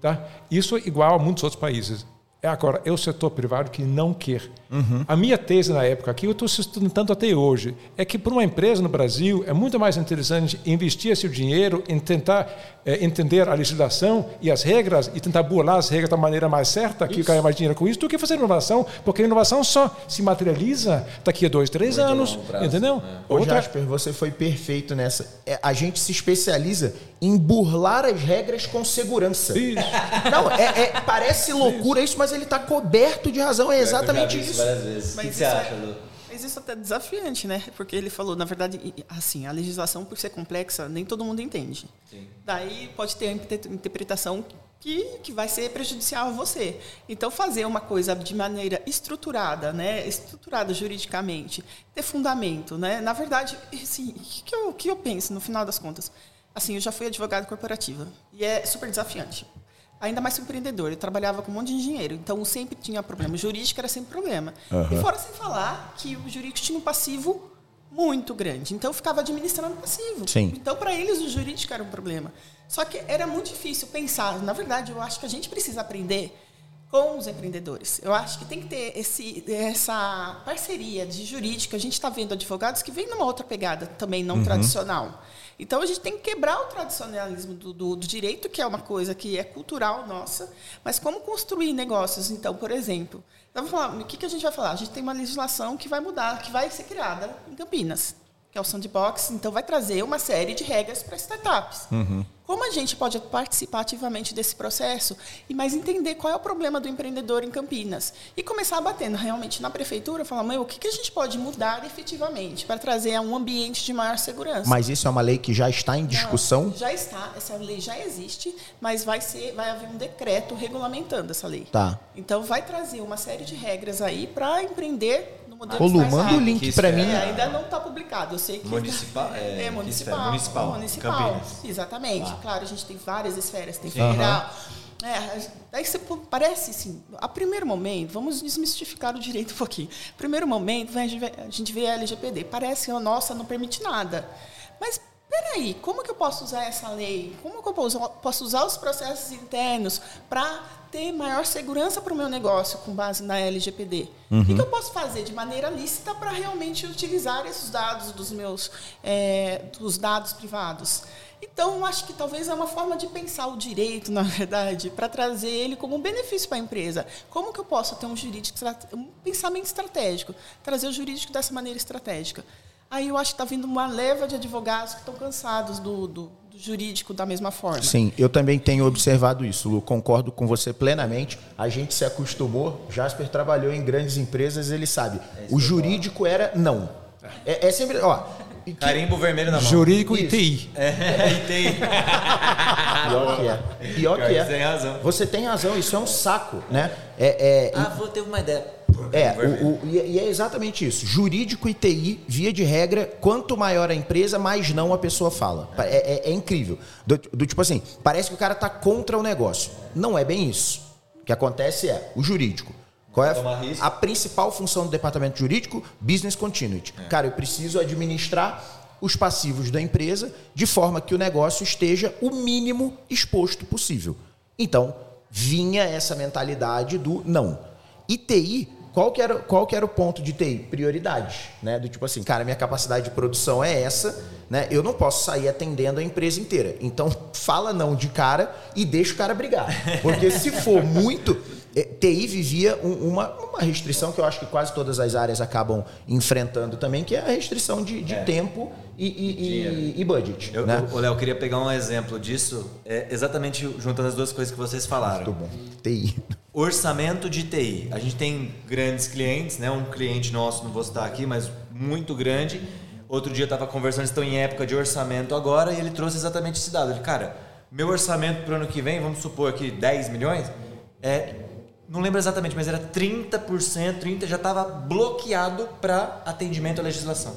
[0.00, 0.24] Tá?
[0.50, 2.06] Isso é igual a muitos outros países.
[2.46, 4.40] É agora, é o setor privado que não quer.
[4.70, 5.04] Uhum.
[5.08, 8.44] A minha tese na época, que eu estou sustentando até hoje, é que para uma
[8.44, 12.48] empresa no Brasil é muito mais interessante investir seu dinheiro em tentar
[12.84, 16.68] é, entender a legislação e as regras e tentar burlar as regras da maneira mais
[16.68, 19.94] certa, que ganha mais dinheiro com isso, do que fazer inovação, porque a inovação só
[20.06, 22.38] se materializa daqui a dois, três muito anos.
[22.62, 23.02] Entendeu?
[23.28, 23.32] É.
[23.32, 23.56] Ô, Outra...
[23.56, 25.40] Jasper, você foi perfeito nessa.
[25.44, 29.58] É, a gente se especializa em burlar as regras com segurança.
[29.58, 29.82] Isso.
[30.30, 33.72] Não, é, é parece loucura isso, mas ele está coberto de razão.
[33.72, 34.62] É exatamente isso.
[34.62, 35.14] Vezes.
[35.14, 35.96] Mas o que, que você acha, Lu?
[36.28, 37.62] Mas isso é até desafiante, né?
[37.76, 41.88] Porque ele falou, na verdade, assim, a legislação, por ser complexa, nem todo mundo entende.
[42.10, 42.28] Sim.
[42.44, 44.44] Daí pode ter a interpretação
[44.78, 46.78] que, que vai ser prejudicial a você.
[47.08, 50.06] Então, fazer uma coisa de maneira estruturada, né?
[50.06, 52.76] estruturada juridicamente, ter fundamento.
[52.76, 53.00] Né?
[53.00, 56.12] Na verdade, assim, o que, eu, que eu penso, no final das contas?
[56.54, 59.46] Assim, eu já fui advogado corporativa e é super desafiante.
[60.00, 63.36] Ainda mais empreendedor, eu trabalhava com um monte de engenheiro, então sempre tinha problema.
[63.36, 64.52] Jurídico era sempre problema.
[64.70, 64.92] Uhum.
[64.92, 67.50] E fora sem falar que o jurídico tinha um passivo
[67.90, 68.74] muito grande.
[68.74, 70.28] Então eu ficava administrando passivo.
[70.28, 70.52] Sim.
[70.54, 72.30] Então para eles o jurídico era um problema.
[72.68, 74.42] Só que era muito difícil pensar.
[74.42, 76.36] Na verdade, eu acho que a gente precisa aprender
[76.90, 78.00] com os empreendedores.
[78.02, 81.76] Eu acho que tem que ter esse, essa parceria de jurídica.
[81.76, 84.44] A gente está vendo advogados que vêm numa outra pegada também não uhum.
[84.44, 85.22] tradicional.
[85.58, 88.80] Então a gente tem que quebrar o tradicionalismo do, do, do, direito, que é uma
[88.80, 90.52] coisa que é cultural nossa,
[90.84, 92.30] mas como construir negócios.
[92.30, 93.24] Então, por exemplo,
[93.64, 94.72] falar, o que, que a gente vai falar?
[94.72, 98.14] A gente tem uma legislação que vai mudar, que vai ser criada em Campinas,
[98.56, 101.88] que é o Sandbox, então vai trazer uma série de regras para startups.
[101.92, 102.24] Uhum.
[102.46, 105.14] Como a gente pode participar ativamente desse processo
[105.46, 109.60] e mais entender qual é o problema do empreendedor em Campinas e começar batendo realmente
[109.60, 113.36] na prefeitura, falar, mãe, o que, que a gente pode mudar efetivamente para trazer um
[113.36, 114.70] ambiente de maior segurança?
[114.70, 116.66] Mas isso é uma lei que já está em discussão?
[116.66, 121.32] Não, já está, essa lei já existe, mas vai ser, vai haver um decreto regulamentando
[121.32, 121.66] essa lei.
[121.70, 121.98] Tá.
[122.14, 125.45] Então vai trazer uma série de regras aí para empreender
[125.78, 127.08] Ô, Lu, manda o link para mim.
[127.10, 128.34] É, ainda não está publicado.
[128.34, 131.12] Eu sei que municipal, é, é, municipal, é municipal, municipal.
[131.12, 131.64] Campinas.
[131.64, 132.30] Exatamente.
[132.30, 132.38] Ah.
[132.42, 134.42] Claro, a gente tem várias esferas, tem federal.
[134.42, 134.76] Uhum.
[135.06, 135.98] É, aí você
[136.30, 139.88] parece assim, a primeiro momento, vamos desmistificar o direito um pouquinho.
[140.16, 141.06] Primeiro momento, a
[141.50, 144.28] gente vê a LGPD, parece, oh, nossa, não permite nada.
[144.80, 147.36] Mas peraí, como que eu posso usar essa lei?
[147.42, 150.62] Como que eu posso usar os processos internos para
[150.96, 154.08] ter maior segurança para o meu negócio com base na LGPD?
[154.30, 154.40] Uhum.
[154.40, 158.70] O que, eu posso fazer de maneira lícita para realmente utilizar esses dados dos meus
[159.04, 161.02] é, dos dados privados?
[161.42, 165.50] Então, acho que talvez é uma forma de pensar o direito, na verdade, para trazer
[165.50, 167.06] ele como um benefício para a empresa.
[167.28, 168.58] Como que eu posso ter um jurídico,
[168.94, 172.42] um pensamento estratégico, trazer o jurídico dessa maneira estratégica?
[172.90, 176.30] Aí eu acho que está vindo uma leva de advogados que estão cansados do, do,
[176.45, 177.82] do, jurídico da mesma forma.
[177.82, 179.80] Sim, eu também tenho observado isso, Lu.
[179.80, 181.38] Concordo com você plenamente.
[181.56, 182.86] A gente se acostumou.
[182.90, 185.20] Jasper trabalhou em grandes empresas, ele sabe.
[185.36, 186.88] É o jurídico era não.
[187.44, 187.98] É, é sempre.
[187.98, 188.22] Ó,
[188.64, 188.74] que...
[188.74, 189.70] Carimbo vermelho na mão.
[189.70, 190.70] Jurídico e TI.
[190.74, 190.90] É,
[191.46, 191.76] TI.
[193.08, 193.92] Pior que é.
[193.94, 194.44] Pior que é.
[194.44, 194.98] Você tem razão.
[195.02, 196.90] Você tem razão, isso é um saco, né?
[197.18, 198.75] É, é, ah, vou ter uma ideia.
[199.12, 199.32] É,
[199.62, 201.06] o, o, e é exatamente isso.
[201.06, 205.70] Jurídico e TI, via de regra, quanto maior a empresa, mais não a pessoa fala.
[205.78, 206.78] É, é, é incrível.
[207.06, 209.70] Do, do, tipo assim, parece que o cara tá contra o negócio.
[209.94, 210.82] Não é bem isso.
[211.20, 212.72] O que acontece é o jurídico.
[213.12, 215.82] Qual é a, a principal função do departamento jurídico?
[216.00, 216.92] Business continuity.
[216.98, 217.04] É.
[217.04, 218.62] Cara, eu preciso administrar
[219.00, 224.16] os passivos da empresa de forma que o negócio esteja o mínimo exposto possível.
[224.58, 224.94] Então,
[225.30, 227.58] vinha essa mentalidade do não.
[228.08, 230.66] ITI, qual que era, qual que era o ponto de TI?
[230.70, 231.78] Prioridade, né?
[231.78, 234.68] Do tipo assim, cara, minha capacidade de produção é essa, né?
[234.70, 236.76] Eu não posso sair atendendo a empresa inteira.
[236.80, 239.66] Então, fala não de cara e deixa o cara brigar.
[240.00, 241.36] Porque se for muito,
[241.82, 246.78] TI vivia uma, uma, restrição que eu acho que quase todas as áreas acabam enfrentando
[246.78, 248.24] também, que é a restrição de, de é.
[248.24, 250.54] tempo e, e, e, e budget.
[250.54, 250.82] Eu, né?
[250.90, 254.86] Léo, eu queria pegar um exemplo disso, é, exatamente juntando as duas coisas que vocês
[254.86, 255.26] falaram.
[255.26, 255.48] Muito bom.
[255.82, 256.16] TI.
[256.50, 257.88] Orçamento de TI.
[257.90, 259.70] A gente tem grandes clientes, né?
[259.70, 262.62] um cliente nosso, não vou citar aqui, mas muito grande.
[263.06, 266.58] Outro dia eu estava conversando, estão em época de orçamento agora, e ele trouxe exatamente
[266.58, 266.92] esse dado.
[266.92, 267.36] Ele, cara,
[267.70, 270.50] meu orçamento para o ano que vem, vamos supor aqui 10 milhões,
[271.02, 271.34] é
[271.88, 277.34] não lembro exatamente, mas era 30%, 30% já estava bloqueado para atendimento à legislação.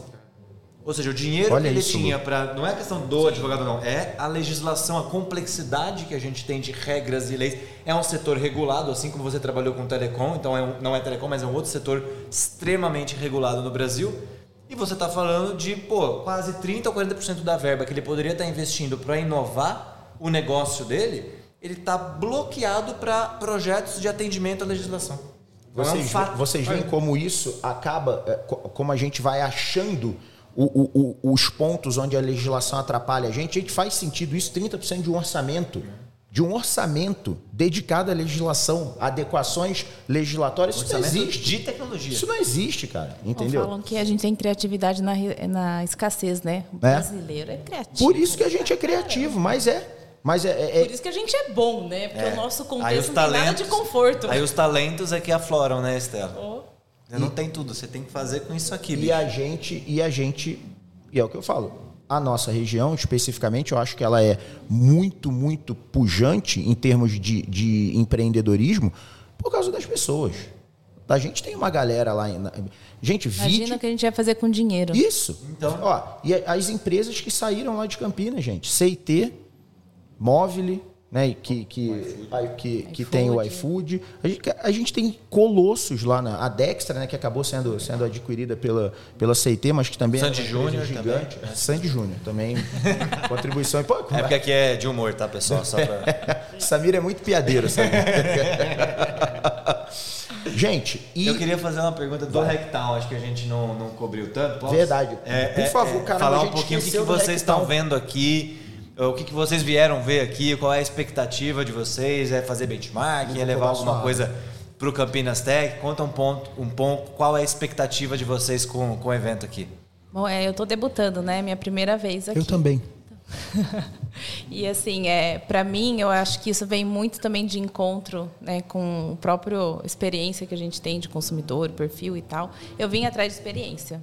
[0.83, 2.53] Ou seja, o dinheiro Olha que ele isso, tinha para.
[2.55, 3.27] Não é questão do Sim.
[3.27, 3.83] advogado, não.
[3.83, 7.59] É a legislação, a complexidade que a gente tem de regras e leis.
[7.85, 10.99] É um setor regulado, assim como você trabalhou com telecom, então é um, não é
[10.99, 14.12] telecom, mas é um outro setor extremamente regulado no Brasil.
[14.67, 18.31] E você está falando de, pô, quase 30% ou 40% da verba que ele poderia
[18.31, 24.63] estar tá investindo para inovar o negócio dele ele está bloqueado para projetos de atendimento
[24.63, 25.19] à legislação.
[25.74, 28.34] Vocês, é um vocês veem como isso acaba, é,
[28.74, 30.15] como a gente vai achando
[30.56, 33.58] o, o, o, os pontos onde a legislação atrapalha a gente.
[33.58, 35.84] A gente faz sentido isso, 30% de um orçamento.
[36.32, 41.43] De um orçamento dedicado à legislação, adequações legislatórias, isso não existe.
[41.43, 42.13] De tecnologia.
[42.13, 43.17] Isso não existe, cara.
[43.26, 43.62] Entendeu?
[43.62, 45.13] falam que a gente tem criatividade na,
[45.48, 46.65] na escassez, né?
[46.72, 47.98] O brasileiro é, é criativo.
[47.98, 51.01] Por isso que a gente é criativo, mas é mas é, é, é, Por isso
[51.01, 52.10] que a gente é bom, né?
[52.10, 52.34] Porque é.
[52.34, 54.29] o nosso contexto não talentos, tem nada de conforto.
[54.29, 56.38] Aí os talentos é que afloram, né, Estela?
[56.38, 57.17] Oh.
[57.17, 58.93] Não e, tem tudo, você tem que fazer com isso aqui.
[58.93, 59.13] E bicho.
[59.13, 60.60] a gente, e a gente,
[61.12, 64.38] e é o que eu falo, a nossa região, especificamente, eu acho que ela é
[64.69, 68.91] muito, muito pujante em termos de, de empreendedorismo
[69.38, 70.36] por causa das pessoas.
[71.08, 72.27] A gente tem uma galera lá.
[72.27, 72.51] Na,
[73.01, 74.95] gente, Imagina o que a gente ia fazer com dinheiro.
[74.95, 75.43] Isso.
[75.49, 79.34] Então, ó, e as empresas que saíram lá de Campinas, gente, CIT,
[80.19, 82.27] Móvel, né, que, que,
[82.58, 84.01] que, que tem o iFood.
[84.23, 88.03] A gente, a gente tem colossos lá na a Dextra, né, que acabou sendo, sendo
[88.03, 91.38] adquirida pela, pela CIT, mas que também Sandy é Júnior gigante.
[91.38, 91.55] Também.
[91.55, 92.55] Sandy Júnior também.
[93.27, 93.84] contribuição.
[93.84, 95.65] Pô, é porque aqui é de humor, tá, pessoal?
[95.65, 96.45] Só pra...
[96.60, 97.89] Samir é muito piadeiro, sabe?
[100.55, 101.27] Gente, e...
[101.27, 104.60] Eu queria fazer uma pergunta do Rectal, acho que a gente não, não cobriu tanto.
[104.60, 104.75] Posso?
[104.75, 105.17] Verdade.
[105.25, 108.60] É, Por favor, é, cara, falar um pouquinho o que, que vocês estão vendo aqui
[109.07, 110.55] o que, que vocês vieram ver aqui?
[110.57, 112.31] Qual é a expectativa de vocês?
[112.31, 113.38] É fazer benchmark?
[113.38, 114.35] É levar alguma coisa
[114.77, 115.79] para o Campinas Tech?
[115.79, 119.45] Conta um ponto, um ponto, qual é a expectativa de vocês com, com o evento
[119.45, 119.67] aqui?
[120.12, 121.41] Bom, é, eu estou debutando, né?
[121.41, 122.39] Minha primeira vez aqui.
[122.39, 122.81] Eu também.
[124.49, 128.62] e assim, é, para mim, eu acho que isso vem muito também de encontro né,
[128.62, 132.51] com a própria experiência que a gente tem de consumidor, perfil e tal.
[132.77, 134.01] Eu vim atrás de experiência.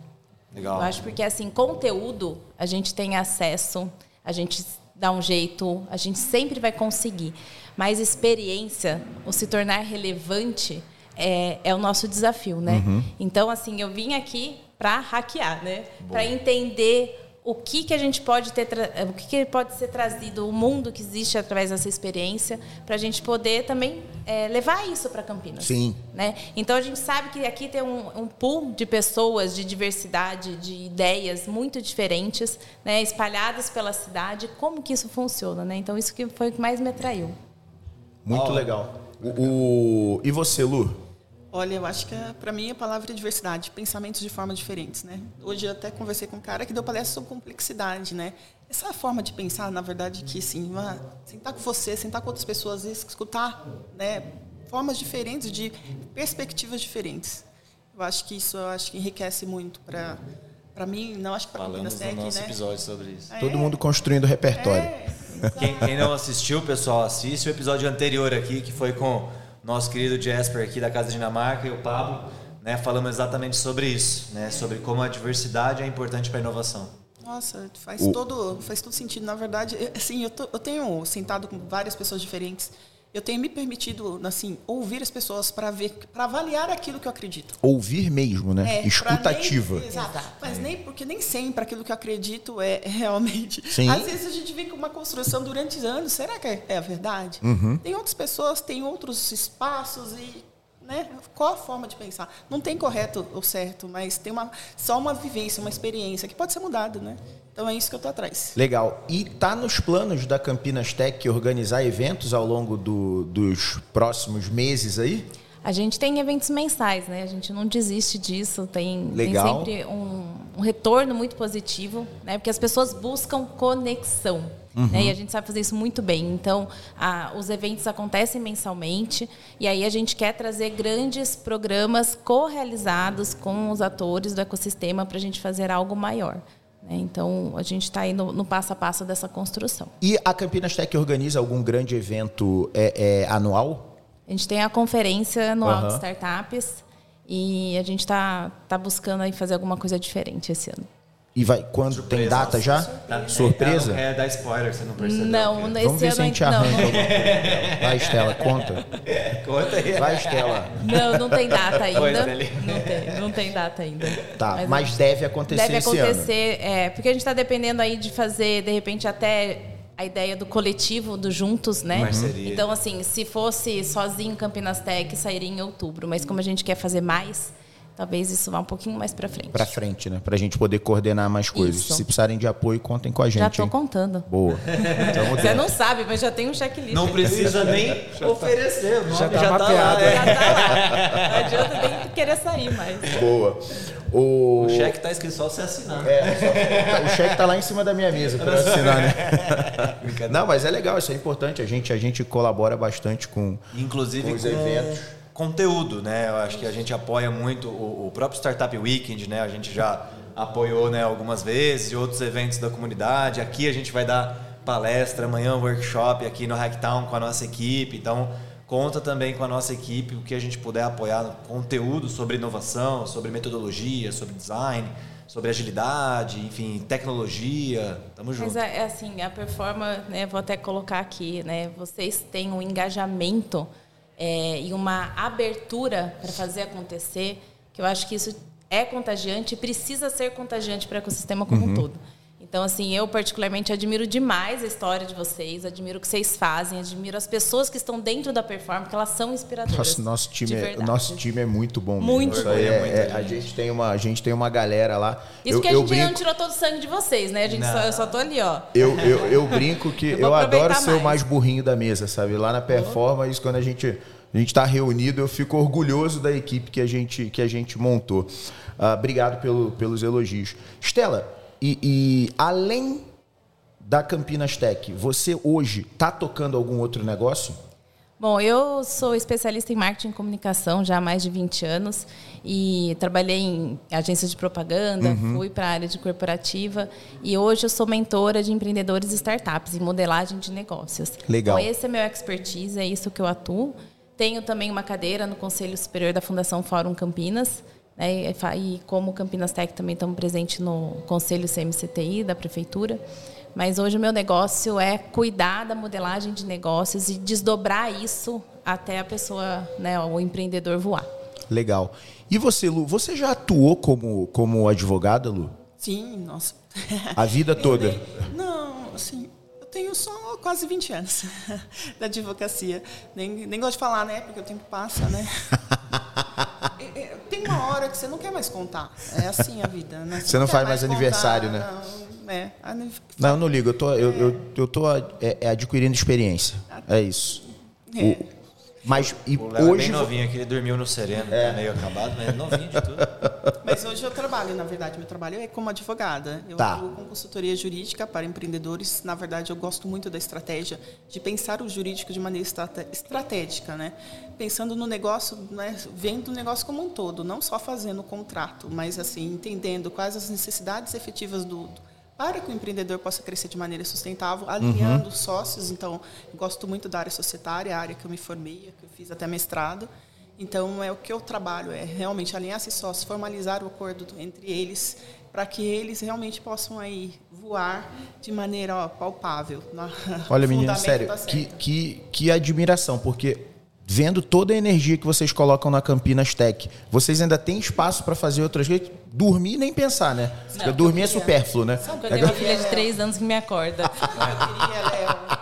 [0.54, 0.78] Legal.
[0.78, 3.90] Eu acho porque assim, conteúdo a gente tem acesso,
[4.24, 4.64] a gente
[4.98, 7.34] dar um jeito, a gente sempre vai conseguir.
[7.76, 10.82] Mas experiência, ou se tornar relevante,
[11.16, 12.82] é, é o nosso desafio, né?
[12.86, 13.02] Uhum.
[13.20, 15.84] Então, assim, eu vim aqui para hackear, né?
[16.08, 18.66] Para entender o que, que a gente pode ter,
[19.08, 22.98] o que, que pode ser trazido, o mundo que existe através dessa experiência, para a
[22.98, 25.64] gente poder também é, levar isso para Campinas.
[25.64, 25.94] Sim.
[26.12, 26.34] Né?
[26.56, 30.74] Então a gente sabe que aqui tem um, um, pool de pessoas, de diversidade, de
[30.74, 34.48] ideias muito diferentes, né, espalhadas pela cidade.
[34.58, 35.64] Como que isso funciona?
[35.64, 35.76] Né?
[35.76, 37.30] Então isso que foi o que mais me atraiu.
[38.24, 38.54] Muito oh.
[38.54, 38.92] legal.
[39.22, 41.05] O, o, E você, Lu?
[41.56, 45.04] Olha, eu acho que é, para mim a palavra é diversidade, pensamentos de forma diferentes,
[45.04, 45.20] né?
[45.42, 48.34] Hoje eu até conversei com um cara que deu palestra sobre complexidade, né?
[48.68, 50.72] essa forma de pensar, na verdade, que sim,
[51.24, 53.64] sentar com você, sentar com outras pessoas, escutar,
[53.96, 54.22] né,
[54.68, 55.72] formas diferentes, de
[56.14, 57.44] perspectivas diferentes.
[57.96, 60.18] Eu acho que isso eu acho que enriquece muito para
[60.74, 62.44] para mim, não acho que para Falamos Tech, no nosso né?
[62.44, 63.32] episódio sobre isso.
[63.32, 64.82] É, Todo mundo construindo repertório.
[64.82, 65.06] é,
[65.58, 69.30] Quem, quem não assistiu, pessoal, assiste o episódio anterior aqui, que foi com
[69.66, 72.30] nosso querido Jasper aqui da Casa Dinamarca e o Pablo,
[72.62, 72.76] né?
[72.76, 74.48] Falamos exatamente sobre isso, né?
[74.50, 76.88] Sobre como a diversidade é importante para a inovação.
[77.24, 79.26] Nossa, faz O- todo, faz todo sentido.
[79.26, 82.70] Na verdade, assim, eu, tô- eu tenho sentado com várias pessoas diferentes.
[83.14, 87.10] Eu tenho me permitido, assim, ouvir as pessoas para ver, para avaliar aquilo que eu
[87.10, 87.54] acredito.
[87.62, 88.80] Ouvir mesmo, né?
[88.82, 89.78] É, Escutativa.
[89.78, 90.20] Nem, exato.
[90.40, 93.62] Mas nem porque nem sempre aquilo que eu acredito é realmente.
[93.70, 93.88] Sim.
[93.88, 96.12] Às vezes a gente vê com uma construção durante anos.
[96.12, 97.40] Será que é, é a verdade?
[97.42, 97.78] Uhum.
[97.78, 100.44] Tem outras pessoas, tem outros espaços e
[100.86, 101.06] né?
[101.34, 102.32] Qual a forma de pensar?
[102.48, 106.52] Não tem correto ou certo, mas tem uma só uma vivência, uma experiência que pode
[106.52, 107.16] ser mudada, né?
[107.52, 108.52] Então é isso que eu tô atrás.
[108.54, 109.04] Legal.
[109.08, 114.98] E tá nos planos da Campinas Tech organizar eventos ao longo do- dos próximos meses
[114.98, 115.26] aí?
[115.64, 117.22] A gente tem eventos mensais, né?
[117.22, 118.68] A gente não desiste disso.
[118.70, 119.58] Tem, tem Legal.
[119.58, 120.24] sempre um,
[120.56, 122.38] um retorno muito positivo, né?
[122.38, 124.44] Porque as pessoas buscam conexão.
[124.76, 125.04] Né?
[125.04, 126.30] E a gente sabe fazer isso muito bem.
[126.34, 129.26] Então, a- os eventos acontecem mensalmente
[129.58, 135.16] e aí a gente quer trazer grandes programas co-realizados com os atores do ecossistema para
[135.16, 136.42] a gente fazer algo maior.
[136.82, 136.94] né?
[136.96, 139.88] Então, a gente está aí no, no passo a passo dessa construção.
[140.00, 143.96] E a Campinas Tech organiza algum grande evento é, é, anual?
[144.28, 145.88] A gente tem a conferência anual Aham.
[145.88, 146.84] de startups
[147.28, 150.86] e a gente está tá buscando aí fazer alguma coisa diferente esse ano.
[151.36, 152.80] E vai quando tem data já?
[153.28, 153.92] Surpresa?
[153.92, 155.26] É, dar spoiler, você não percebeu.
[155.26, 157.78] Não, esse Vamos ver ano se a gente arranja não, alguma coisa.
[157.82, 158.86] Vai, Estela, conta.
[159.44, 159.92] Conta aí.
[159.92, 160.68] Vai, Estela.
[160.82, 162.00] não, não tem data ainda.
[162.00, 162.18] Pois.
[162.18, 164.06] Não tem, não tem data ainda.
[164.38, 166.10] Tá, mas, deve acontecer deve esse ano.
[166.10, 169.58] acontecer, é, porque a gente está dependendo aí de fazer, de repente, até
[169.94, 172.00] a ideia do coletivo, do juntos, né?
[172.00, 172.50] Parceria.
[172.50, 176.08] Então, assim, se fosse sozinho Campinas Tech, sairia em outubro.
[176.08, 177.52] Mas como a gente quer fazer mais,
[177.96, 179.48] talvez isso vá um pouquinho mais para frente.
[179.48, 180.20] Pra frente, né?
[180.24, 181.76] Pra gente poder coordenar mais coisas.
[181.82, 181.94] Isso.
[181.94, 183.38] Se precisarem de apoio, contem com a gente.
[183.40, 183.70] Já estou hein?
[183.70, 184.22] contando.
[184.30, 184.56] Boa.
[185.40, 186.92] Você não sabe, mas já tem um checklist.
[186.94, 187.90] Não precisa nem
[188.22, 190.00] oferecer, o nome Já já, tá tá, mapeado.
[190.02, 190.02] lá.
[190.02, 190.14] é.
[190.14, 191.28] Já tá lá.
[191.30, 192.98] Não adianta nem querer sair mais.
[193.20, 193.58] Boa.
[194.12, 196.06] O, O cheque tá escrito só você assinar.
[196.06, 199.14] É, só- o cheque tá lá em cima da minha mesa para assinar, né?
[200.30, 201.60] Não, mas é legal, isso é importante.
[201.60, 203.58] A gente, a gente colabora bastante com.
[203.74, 205.00] Inclusive Com os com eventos.
[205.36, 206.28] Conteúdo, né?
[206.28, 209.40] Eu acho que a gente apoia muito o, o próprio Startup Weekend, né?
[209.40, 213.40] A gente já apoiou né, algumas vezes e outros eventos da comunidade.
[213.40, 217.44] Aqui a gente vai dar palestra, amanhã um workshop aqui no Hacktown com a nossa
[217.44, 217.96] equipe.
[217.96, 218.30] Então,
[218.66, 222.36] conta também com a nossa equipe o que a gente puder apoiar no conteúdo sobre
[222.36, 224.88] inovação, sobre metodologia, sobre design,
[225.26, 228.00] sobre agilidade, enfim, tecnologia.
[228.14, 228.52] Tamo junto.
[228.52, 232.60] Mas é, é assim, a performance, né, vou até colocar aqui, né, vocês têm um
[232.60, 233.66] engajamento
[234.16, 238.34] é, e uma abertura para fazer acontecer, que eu acho que isso
[238.70, 241.94] é contagiante e precisa ser contagiante para o ecossistema como um todo.
[242.48, 246.78] Então, assim, eu particularmente admiro demais a história de vocês, admiro o que vocês fazem,
[246.78, 249.76] admiro as pessoas que estão dentro da performance, porque elas são inspiradoras.
[249.76, 252.00] Nosso, nosso, time, é, nosso time é muito bom.
[252.00, 252.50] Muito bom.
[252.50, 253.16] é- é- bom.
[253.16, 255.24] a, gente tem uma, a gente tem uma galera lá.
[255.44, 257.32] Isso eu, porque a eu gente ainda não brinco, tirou todo o sangue de vocês,
[257.32, 257.44] né?
[257.44, 258.60] A gente só, eu só tô ali, ó.
[258.74, 261.24] eu, eu, eu brinco que Eu eu, adoro ser o mais.
[261.24, 262.36] burrinho da mesa, sabe?
[262.36, 263.98] Lá na performance, quando a gente
[264.32, 267.78] a gente está reunido, eu fico orgulhoso da equipe que a gente, que a gente
[267.78, 268.26] montou.
[268.78, 270.54] Ah, obrigado pelo, pelos elogios.
[270.80, 273.02] Estela, e, e além
[273.80, 277.54] da Campinas Tech, você hoje está tocando algum outro negócio?
[278.18, 282.06] Bom, eu sou especialista em marketing e comunicação já há mais de 20 anos
[282.42, 285.34] e trabalhei em agências de propaganda, Uhum.
[285.36, 286.88] fui para a área de corporativa
[287.22, 291.12] e hoje eu sou mentora de empreendedores e startups em modelagem de negócios.
[291.28, 291.58] Legal.
[291.58, 293.74] Então, esse é meu expertise, é isso que eu atuo.
[294.16, 297.62] Tenho também uma cadeira no Conselho Superior da Fundação Fórum Campinas.
[297.96, 303.00] Né, e e como Campinas Tech também estamos presentes no Conselho CMCTI da Prefeitura.
[303.54, 308.98] Mas hoje o meu negócio é cuidar da modelagem de negócios e desdobrar isso até
[308.98, 311.06] a pessoa, né, o empreendedor voar.
[311.50, 311.92] Legal.
[312.30, 312.84] E você, Lu?
[312.84, 315.48] Você já atuou como, como advogada, Lu?
[315.78, 316.54] Sim, nossa.
[317.14, 317.98] A vida toda?
[318.34, 319.30] Não, assim,
[319.76, 321.24] tenho só quase 20 anos
[322.00, 322.82] da advocacia.
[323.14, 324.22] Nem, nem gosto de falar, né?
[324.22, 325.26] Porque o tempo passa, né?
[326.78, 328.92] É, é, Tem uma hora que você não quer mais contar.
[329.22, 330.20] É assim a vida, né?
[330.20, 331.66] Você não quer faz mais aniversário, né?
[332.22, 332.52] Não, é.
[333.18, 333.70] Não, eu não ligo.
[333.70, 336.56] Eu tô, eu, eu, eu tô é, é, adquirindo experiência.
[336.86, 337.48] É isso.
[337.96, 338.16] É.
[338.86, 341.72] Mas e O Léo é hoje bem novinho aqui, ele dormiu no sereno, tá meio
[341.72, 342.96] acabado, mas é novinho de tudo.
[343.66, 346.44] Mas hoje eu trabalho, na verdade, meu trabalho é como advogada.
[346.48, 346.74] Eu Tá.
[346.74, 349.02] atuo com consultoria jurídica para empreendedores.
[349.04, 350.78] Na verdade, eu gosto muito da estratégia
[351.08, 352.46] de pensar o jurídico de maneira
[352.92, 353.92] estratégica, né?
[354.38, 355.76] Pensando no negócio, né?
[355.94, 360.16] vendo o negócio como um todo, não só fazendo o contrato, mas assim entendendo quais
[360.16, 365.10] as necessidades efetivas do do- para que o empreendedor possa crescer de maneira sustentável, alinhando
[365.10, 365.70] sócios.
[365.70, 366.00] Então,
[366.32, 369.10] eu gosto muito da área societária, a área que eu me formei, que eu fiz
[369.10, 369.88] até mestrado.
[370.38, 374.50] Então, é o que eu trabalho, é realmente alinhar esses sócios, formalizar o acordo entre
[374.50, 374.98] eles,
[375.32, 377.90] para que eles realmente possam aí voar
[378.20, 379.62] de maneira ó, palpável.
[380.28, 383.46] Olha, menino, sério, tá que, que, que admiração, porque
[383.86, 388.16] vendo toda a energia que vocês colocam na Campinas Tech, vocês ainda têm espaço para
[388.16, 388.90] fazer outras coisas?
[389.12, 390.32] Dormir nem pensar, né?
[390.52, 391.78] Porque dormir é supérfluo, né?
[392.02, 393.84] Eu tenho uma filha de três anos que me acorda.
[393.94, 395.38] Eu queria, Léo,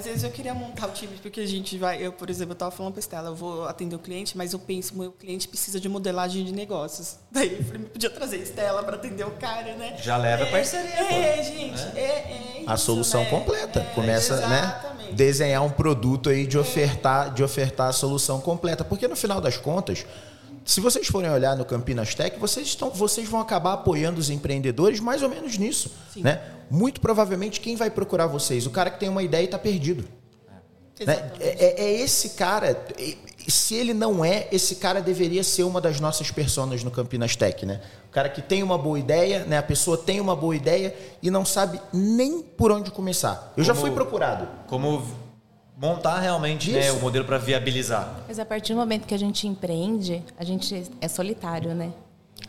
[0.00, 2.54] às vezes eu queria montar o time, porque a gente vai, eu, por exemplo, eu
[2.54, 5.78] estava falando para Estela, eu vou atender o cliente, mas eu penso, meu cliente precisa
[5.78, 7.16] de modelagem de negócios.
[7.30, 9.98] Daí eu falei, podia trazer a Estela para atender o cara, né?
[10.02, 11.14] Já leva é, parceria, pô.
[11.14, 13.30] É, gente, é, é a isso, solução né?
[13.30, 13.80] completa.
[13.80, 14.58] É, Começa, né?
[14.58, 15.12] exatamente.
[15.12, 18.82] Desenhar um produto aí de ofertar, de ofertar a solução completa.
[18.84, 20.06] Porque no final das contas,
[20.70, 25.00] se vocês forem olhar no Campinas Tech, vocês, estão, vocês vão acabar apoiando os empreendedores
[25.00, 25.90] mais ou menos nisso.
[26.16, 26.40] Né?
[26.70, 28.66] Muito provavelmente quem vai procurar vocês?
[28.66, 30.04] O cara que tem uma ideia e está perdido.
[30.48, 30.60] Né?
[31.00, 31.42] Exatamente.
[31.42, 32.80] É, é- é esse cara.
[33.48, 37.66] Se ele não é, esse cara deveria ser uma das nossas personas no Campinas Tech,
[37.66, 37.80] né?
[38.08, 39.58] O cara que tem uma boa ideia, né?
[39.58, 43.52] A pessoa tem uma boa ideia e não sabe nem por onde começar.
[43.56, 44.46] Eu já Como- fui procurado.
[44.68, 45.02] Como
[45.80, 48.20] montar realmente né, o modelo para viabilizar.
[48.28, 51.90] Mas a partir do momento que a gente empreende, a gente é solitário, né?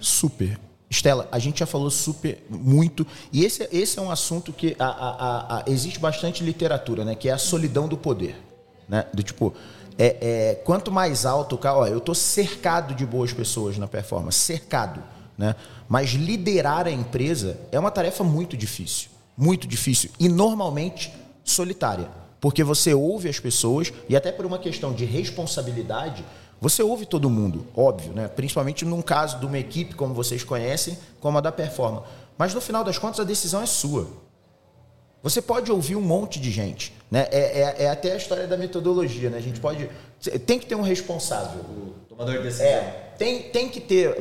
[0.02, 0.60] Super.
[0.90, 4.86] Estela, a gente já falou super muito e esse, esse é um assunto que a-
[4.86, 7.16] a- a- a- existe bastante literatura, né?
[7.16, 8.36] Que é a solidão do poder,
[8.90, 9.06] né?
[9.14, 9.54] Do tipo,
[9.98, 13.88] é, é, quanto mais alto o cara, ó, eu tô cercado de boas pessoas na
[13.88, 15.02] performance, cercado,
[15.38, 15.56] né?
[15.88, 21.14] Mas liderar a empresa é uma tarefa muito difícil, muito difícil e normalmente
[21.46, 22.10] solitária,
[22.42, 26.26] porque você ouve as pessoas e até por uma questão de responsabilidade
[26.62, 28.28] você ouve todo mundo, óbvio, né?
[28.28, 32.04] principalmente num caso de uma equipe como vocês conhecem, como a da Performa.
[32.38, 34.08] Mas no final das contas a decisão é sua.
[35.24, 36.94] Você pode ouvir um monte de gente.
[37.10, 37.28] Né?
[37.32, 39.30] É, é- é até a história da metodologia.
[39.32, 39.38] Né?
[39.38, 39.90] A gente pode.
[40.46, 41.64] Tem que ter um responsável.
[42.08, 42.66] Tomador de decisão.
[42.66, 44.16] É, tem, tem que ter.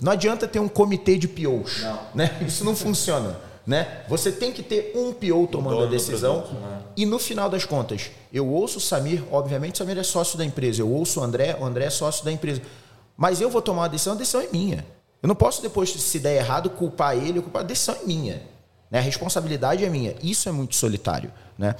[0.00, 1.28] não adianta ter um comitê de.
[1.82, 2.00] Não.
[2.14, 2.38] Né?
[2.46, 3.38] Isso não funciona.
[3.66, 4.04] Né?
[4.08, 6.42] Você tem que ter um PO tomando a decisão.
[6.42, 6.82] produto, né?
[6.96, 10.44] E no final das contas, eu ouço o Samir, obviamente o Samir é sócio da
[10.44, 10.80] empresa.
[10.80, 12.62] Eu ouço o André, o André é sócio da empresa.
[13.16, 14.86] Mas eu vou tomar uma decisão, a decisão é minha.
[15.22, 17.62] Eu não posso depois, se der errado, culpar ele, culpar.
[17.62, 18.42] A decisão é minha.
[18.90, 18.98] Né?
[18.98, 20.14] A responsabilidade é minha.
[20.22, 21.32] Isso é muito solitário.
[21.58, 21.74] Né?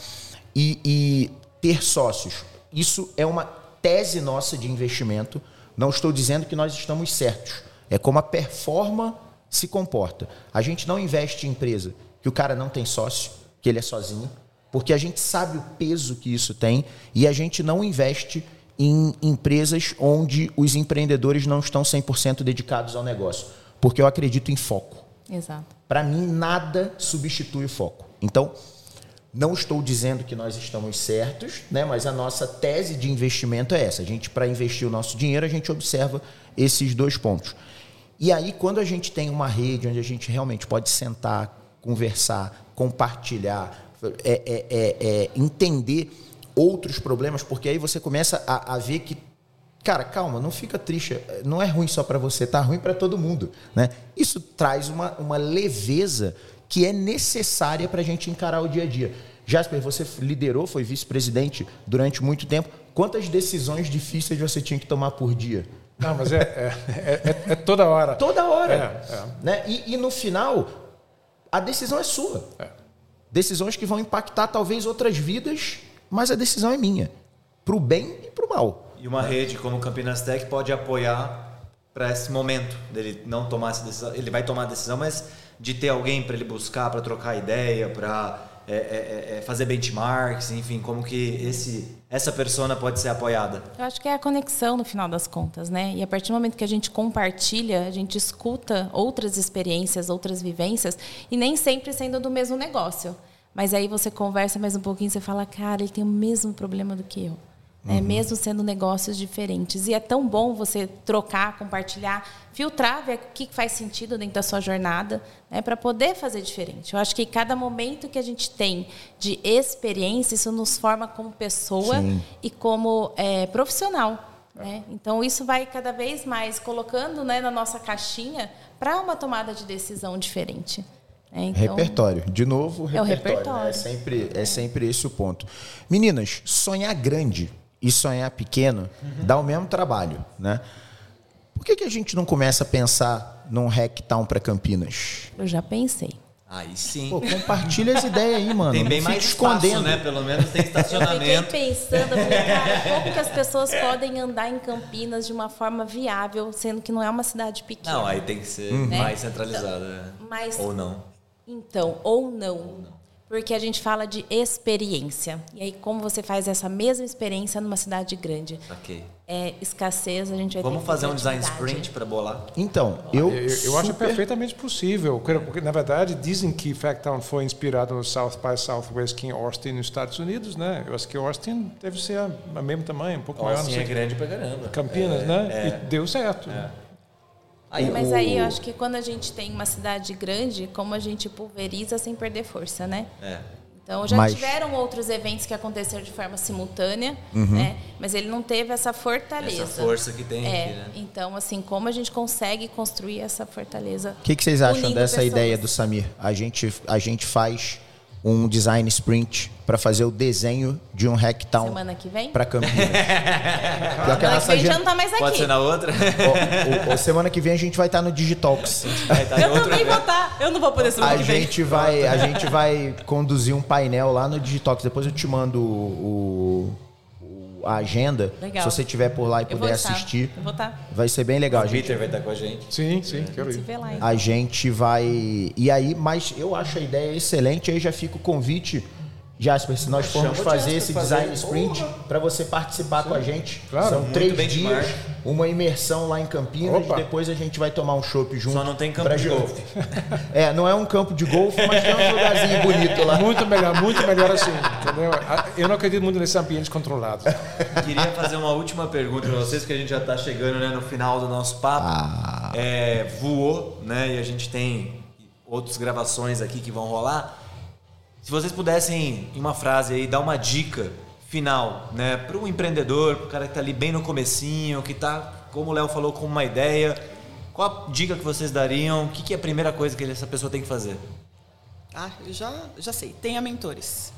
[0.54, 1.30] E, e
[1.60, 3.44] ter sócios, isso é uma
[3.80, 5.40] tese nossa de investimento.
[5.76, 7.62] Não estou dizendo que nós estamos certos.
[7.88, 10.28] É como a performance se comporta.
[10.52, 13.30] A gente não investe em empresa que o cara não tem sócio,
[13.60, 14.30] que ele é sozinho,
[14.70, 16.84] porque a gente sabe o peso que isso tem
[17.14, 18.44] e a gente não investe
[18.78, 23.46] em empresas onde os empreendedores não estão 100% dedicados ao negócio,
[23.80, 25.04] porque eu acredito em foco.
[25.30, 25.74] Exato.
[25.88, 28.04] Para mim, nada substitui o foco.
[28.20, 28.52] Então,
[29.32, 31.84] não estou dizendo que nós estamos certos, né?
[31.84, 34.02] mas a nossa tese de investimento é essa.
[34.02, 36.22] A gente, para investir o nosso dinheiro, a gente observa
[36.56, 37.54] esses dois pontos.
[38.18, 42.72] E aí, quando a gente tem uma rede onde a gente realmente pode sentar, conversar,
[42.74, 43.92] compartilhar,
[44.24, 46.10] é, é, é, é, entender
[46.54, 49.16] outros problemas, porque aí você começa a, a ver que
[49.86, 51.16] Cara, calma, não fica triste.
[51.44, 53.90] Não é ruim só para você, tá ruim para todo mundo, né?
[54.16, 56.34] Isso traz uma, uma leveza
[56.68, 59.14] que é necessária para a gente encarar o dia a dia.
[59.46, 62.68] Jasper, você liderou, foi vice-presidente durante muito tempo.
[62.92, 65.64] Quantas decisões difíceis você tinha que tomar por dia?
[65.98, 68.14] Não, mas é, é, é, é toda hora.
[68.16, 68.74] Toda hora.
[68.74, 69.24] É, é.
[69.42, 69.64] Né?
[69.66, 70.68] E, e no final,
[71.50, 72.44] a decisão é sua.
[72.58, 72.68] É.
[73.30, 75.78] Decisões que vão impactar talvez outras vidas,
[76.10, 77.10] mas a decisão é minha.
[77.64, 78.94] Pro bem e pro mal.
[78.98, 81.46] E uma rede como o Campinas Tech pode apoiar
[81.92, 84.14] para esse momento dele não tomar essa decisão.
[84.14, 85.24] Ele vai tomar a decisão, mas
[85.58, 88.38] de ter alguém para ele buscar, para trocar ideia, para
[88.68, 93.62] é, é, é, fazer benchmarks, enfim, como que esse, essa persona pode ser apoiada.
[93.78, 95.92] Eu acho que é a conexão no final das contas, né?
[95.94, 100.42] E a partir do momento que a gente compartilha, a gente escuta outras experiências, outras
[100.42, 100.98] vivências,
[101.30, 103.14] e nem sempre sendo do mesmo negócio.
[103.54, 106.96] Mas aí você conversa mais um pouquinho, você fala, cara, ele tem o mesmo problema
[106.96, 107.38] do que eu.
[107.86, 108.00] Né?
[108.00, 109.86] mesmo sendo negócios diferentes.
[109.86, 114.42] E é tão bom você trocar, compartilhar, filtrar, ver o que faz sentido dentro da
[114.42, 115.62] sua jornada, né?
[115.62, 116.94] para poder fazer diferente.
[116.94, 121.30] Eu acho que cada momento que a gente tem de experiência, isso nos forma como
[121.30, 122.20] pessoa Sim.
[122.42, 124.32] e como é, profissional.
[124.52, 124.82] Né?
[124.90, 129.64] Então, isso vai cada vez mais colocando né, na nossa caixinha para uma tomada de
[129.64, 130.84] decisão diferente.
[131.30, 132.24] É, então, repertório.
[132.30, 132.98] De novo, repertório.
[132.98, 133.64] É, o repertório.
[133.64, 133.70] Né?
[133.70, 135.46] é, sempre, é sempre esse o ponto.
[135.88, 137.50] Meninas, sonhar grande
[137.86, 139.24] e sonhar pequeno uhum.
[139.24, 140.60] dá o mesmo trabalho, né?
[141.54, 145.30] Por que, que a gente não começa a pensar num Hacktown para Campinas?
[145.38, 146.10] Eu já pensei.
[146.48, 147.10] Aí sim.
[147.10, 148.72] Pô, compartilha as ideias aí, mano.
[148.72, 149.66] Tem bem mais escondendo.
[149.66, 149.96] Espaço, né?
[149.98, 151.24] Pelo menos tem estacionamento.
[151.24, 155.32] Eu fiquei pensando, eu falei, cara, como que as pessoas podem andar em Campinas de
[155.32, 157.98] uma forma viável, sendo que não é uma cidade pequena?
[157.98, 158.98] Não, aí tem que ser né?
[158.98, 160.14] mais centralizada.
[160.20, 161.04] Então, Ou não.
[161.46, 162.56] Então, ou não.
[162.56, 162.95] Ou não
[163.28, 165.40] porque a gente fala de experiência.
[165.54, 168.58] E aí, como você faz essa mesma experiência numa cidade grande?
[168.70, 169.04] Ok.
[169.28, 172.46] É escassez, a gente vai Vamos fazer um design sprint para bolar?
[172.56, 173.32] Então, eu.
[173.32, 173.78] Eu, eu super...
[173.80, 175.18] acho perfeitamente possível.
[175.18, 179.86] Porque, na verdade, dizem que Factown foi inspirado no South by Southwest em Austin, nos
[179.86, 180.84] Estados Unidos, né?
[180.86, 183.80] Eu acho que Austin deve ser o mesmo tamanho, um pouco Austin maior.
[183.80, 184.68] Austin é grande pra caramba.
[184.68, 185.48] Campinas, é, né?
[185.50, 185.68] É.
[185.68, 186.48] E deu certo.
[186.48, 186.85] É.
[187.70, 188.14] Aí, Mas o...
[188.14, 191.98] aí eu acho que quando a gente tem uma cidade grande, como a gente pulveriza
[191.98, 193.06] sem perder força, né?
[193.20, 193.38] É.
[193.86, 194.34] Então já Mas...
[194.34, 197.46] tiveram outros eventos que aconteceram de forma simultânea, uhum.
[197.46, 197.76] né?
[198.00, 199.62] Mas ele não teve essa fortaleza.
[199.62, 200.86] Essa força que tem é, aqui, né?
[200.96, 204.16] Então, assim, como a gente consegue construir essa fortaleza?
[204.18, 205.26] O que, que vocês acham dessa pessoas?
[205.26, 206.04] ideia do Samir?
[206.18, 207.78] A gente, a gente faz
[208.28, 212.74] um design sprint para fazer o desenho de um hacktown semana que vem para Campinas.
[214.18, 215.22] semana que vem já não tá mais aqui.
[215.22, 215.92] Pode ser na outra.
[215.92, 218.84] o, o, o, semana que vem a gente vai estar tá no Digitalks.
[219.28, 220.30] Tá eu também vou estar.
[220.30, 220.36] Tá.
[220.40, 221.70] Eu não vou poder semana a que gente vem.
[221.70, 224.82] vai a gente vai conduzir um painel lá no Digitalks.
[224.82, 226.76] Depois eu te mando o, o
[227.66, 228.32] a agenda.
[228.40, 228.62] Legal.
[228.62, 230.30] Se você estiver por lá e puder assistir,
[230.92, 231.64] vai ser bem legal.
[231.64, 232.72] O Peter vai estar com a gente.
[232.72, 233.78] Sim, sim, quero ir.
[233.78, 234.08] Lá, então.
[234.08, 235.52] A gente vai.
[235.56, 238.84] E aí, mas eu acho a ideia excelente, aí já fica o convite
[239.38, 243.08] Jasper, se nós formos fazer esse design sprint para você participar Sim.
[243.10, 244.86] com a gente, claro, são três dias,
[245.26, 246.96] uma imersão lá em Campinas, Opa.
[246.96, 248.54] depois a gente vai tomar um chopp junto.
[248.56, 249.62] Só não tem campo de golfe.
[250.32, 253.18] É, não é um campo de golfe, mas tem um lugarzinho bonito lá.
[253.18, 254.50] Muito melhor, muito melhor assim.
[254.82, 255.10] Entendeu?
[255.56, 257.24] Eu não acredito muito nesse ambiente controlado.
[257.84, 260.82] Queria fazer uma última pergunta para vocês, que a gente já está chegando né, no
[260.82, 261.86] final do nosso papo.
[261.86, 262.52] Ah.
[262.54, 264.14] É, voou, né?
[264.14, 265.02] E a gente tem
[265.46, 267.45] outras gravações aqui que vão rolar.
[268.26, 270.92] Se vocês pudessem, em uma frase aí, dar uma dica
[271.28, 274.90] final, né, para um empreendedor, para o cara que está ali bem no comecinho, que
[274.90, 277.00] está, como o Léo falou, com uma ideia,
[277.52, 279.04] qual a dica que vocês dariam?
[279.04, 280.96] O que, que é a primeira coisa que essa pessoa tem que fazer?
[281.94, 283.14] Ah, eu já, já sei.
[283.22, 284.12] Tenha mentores.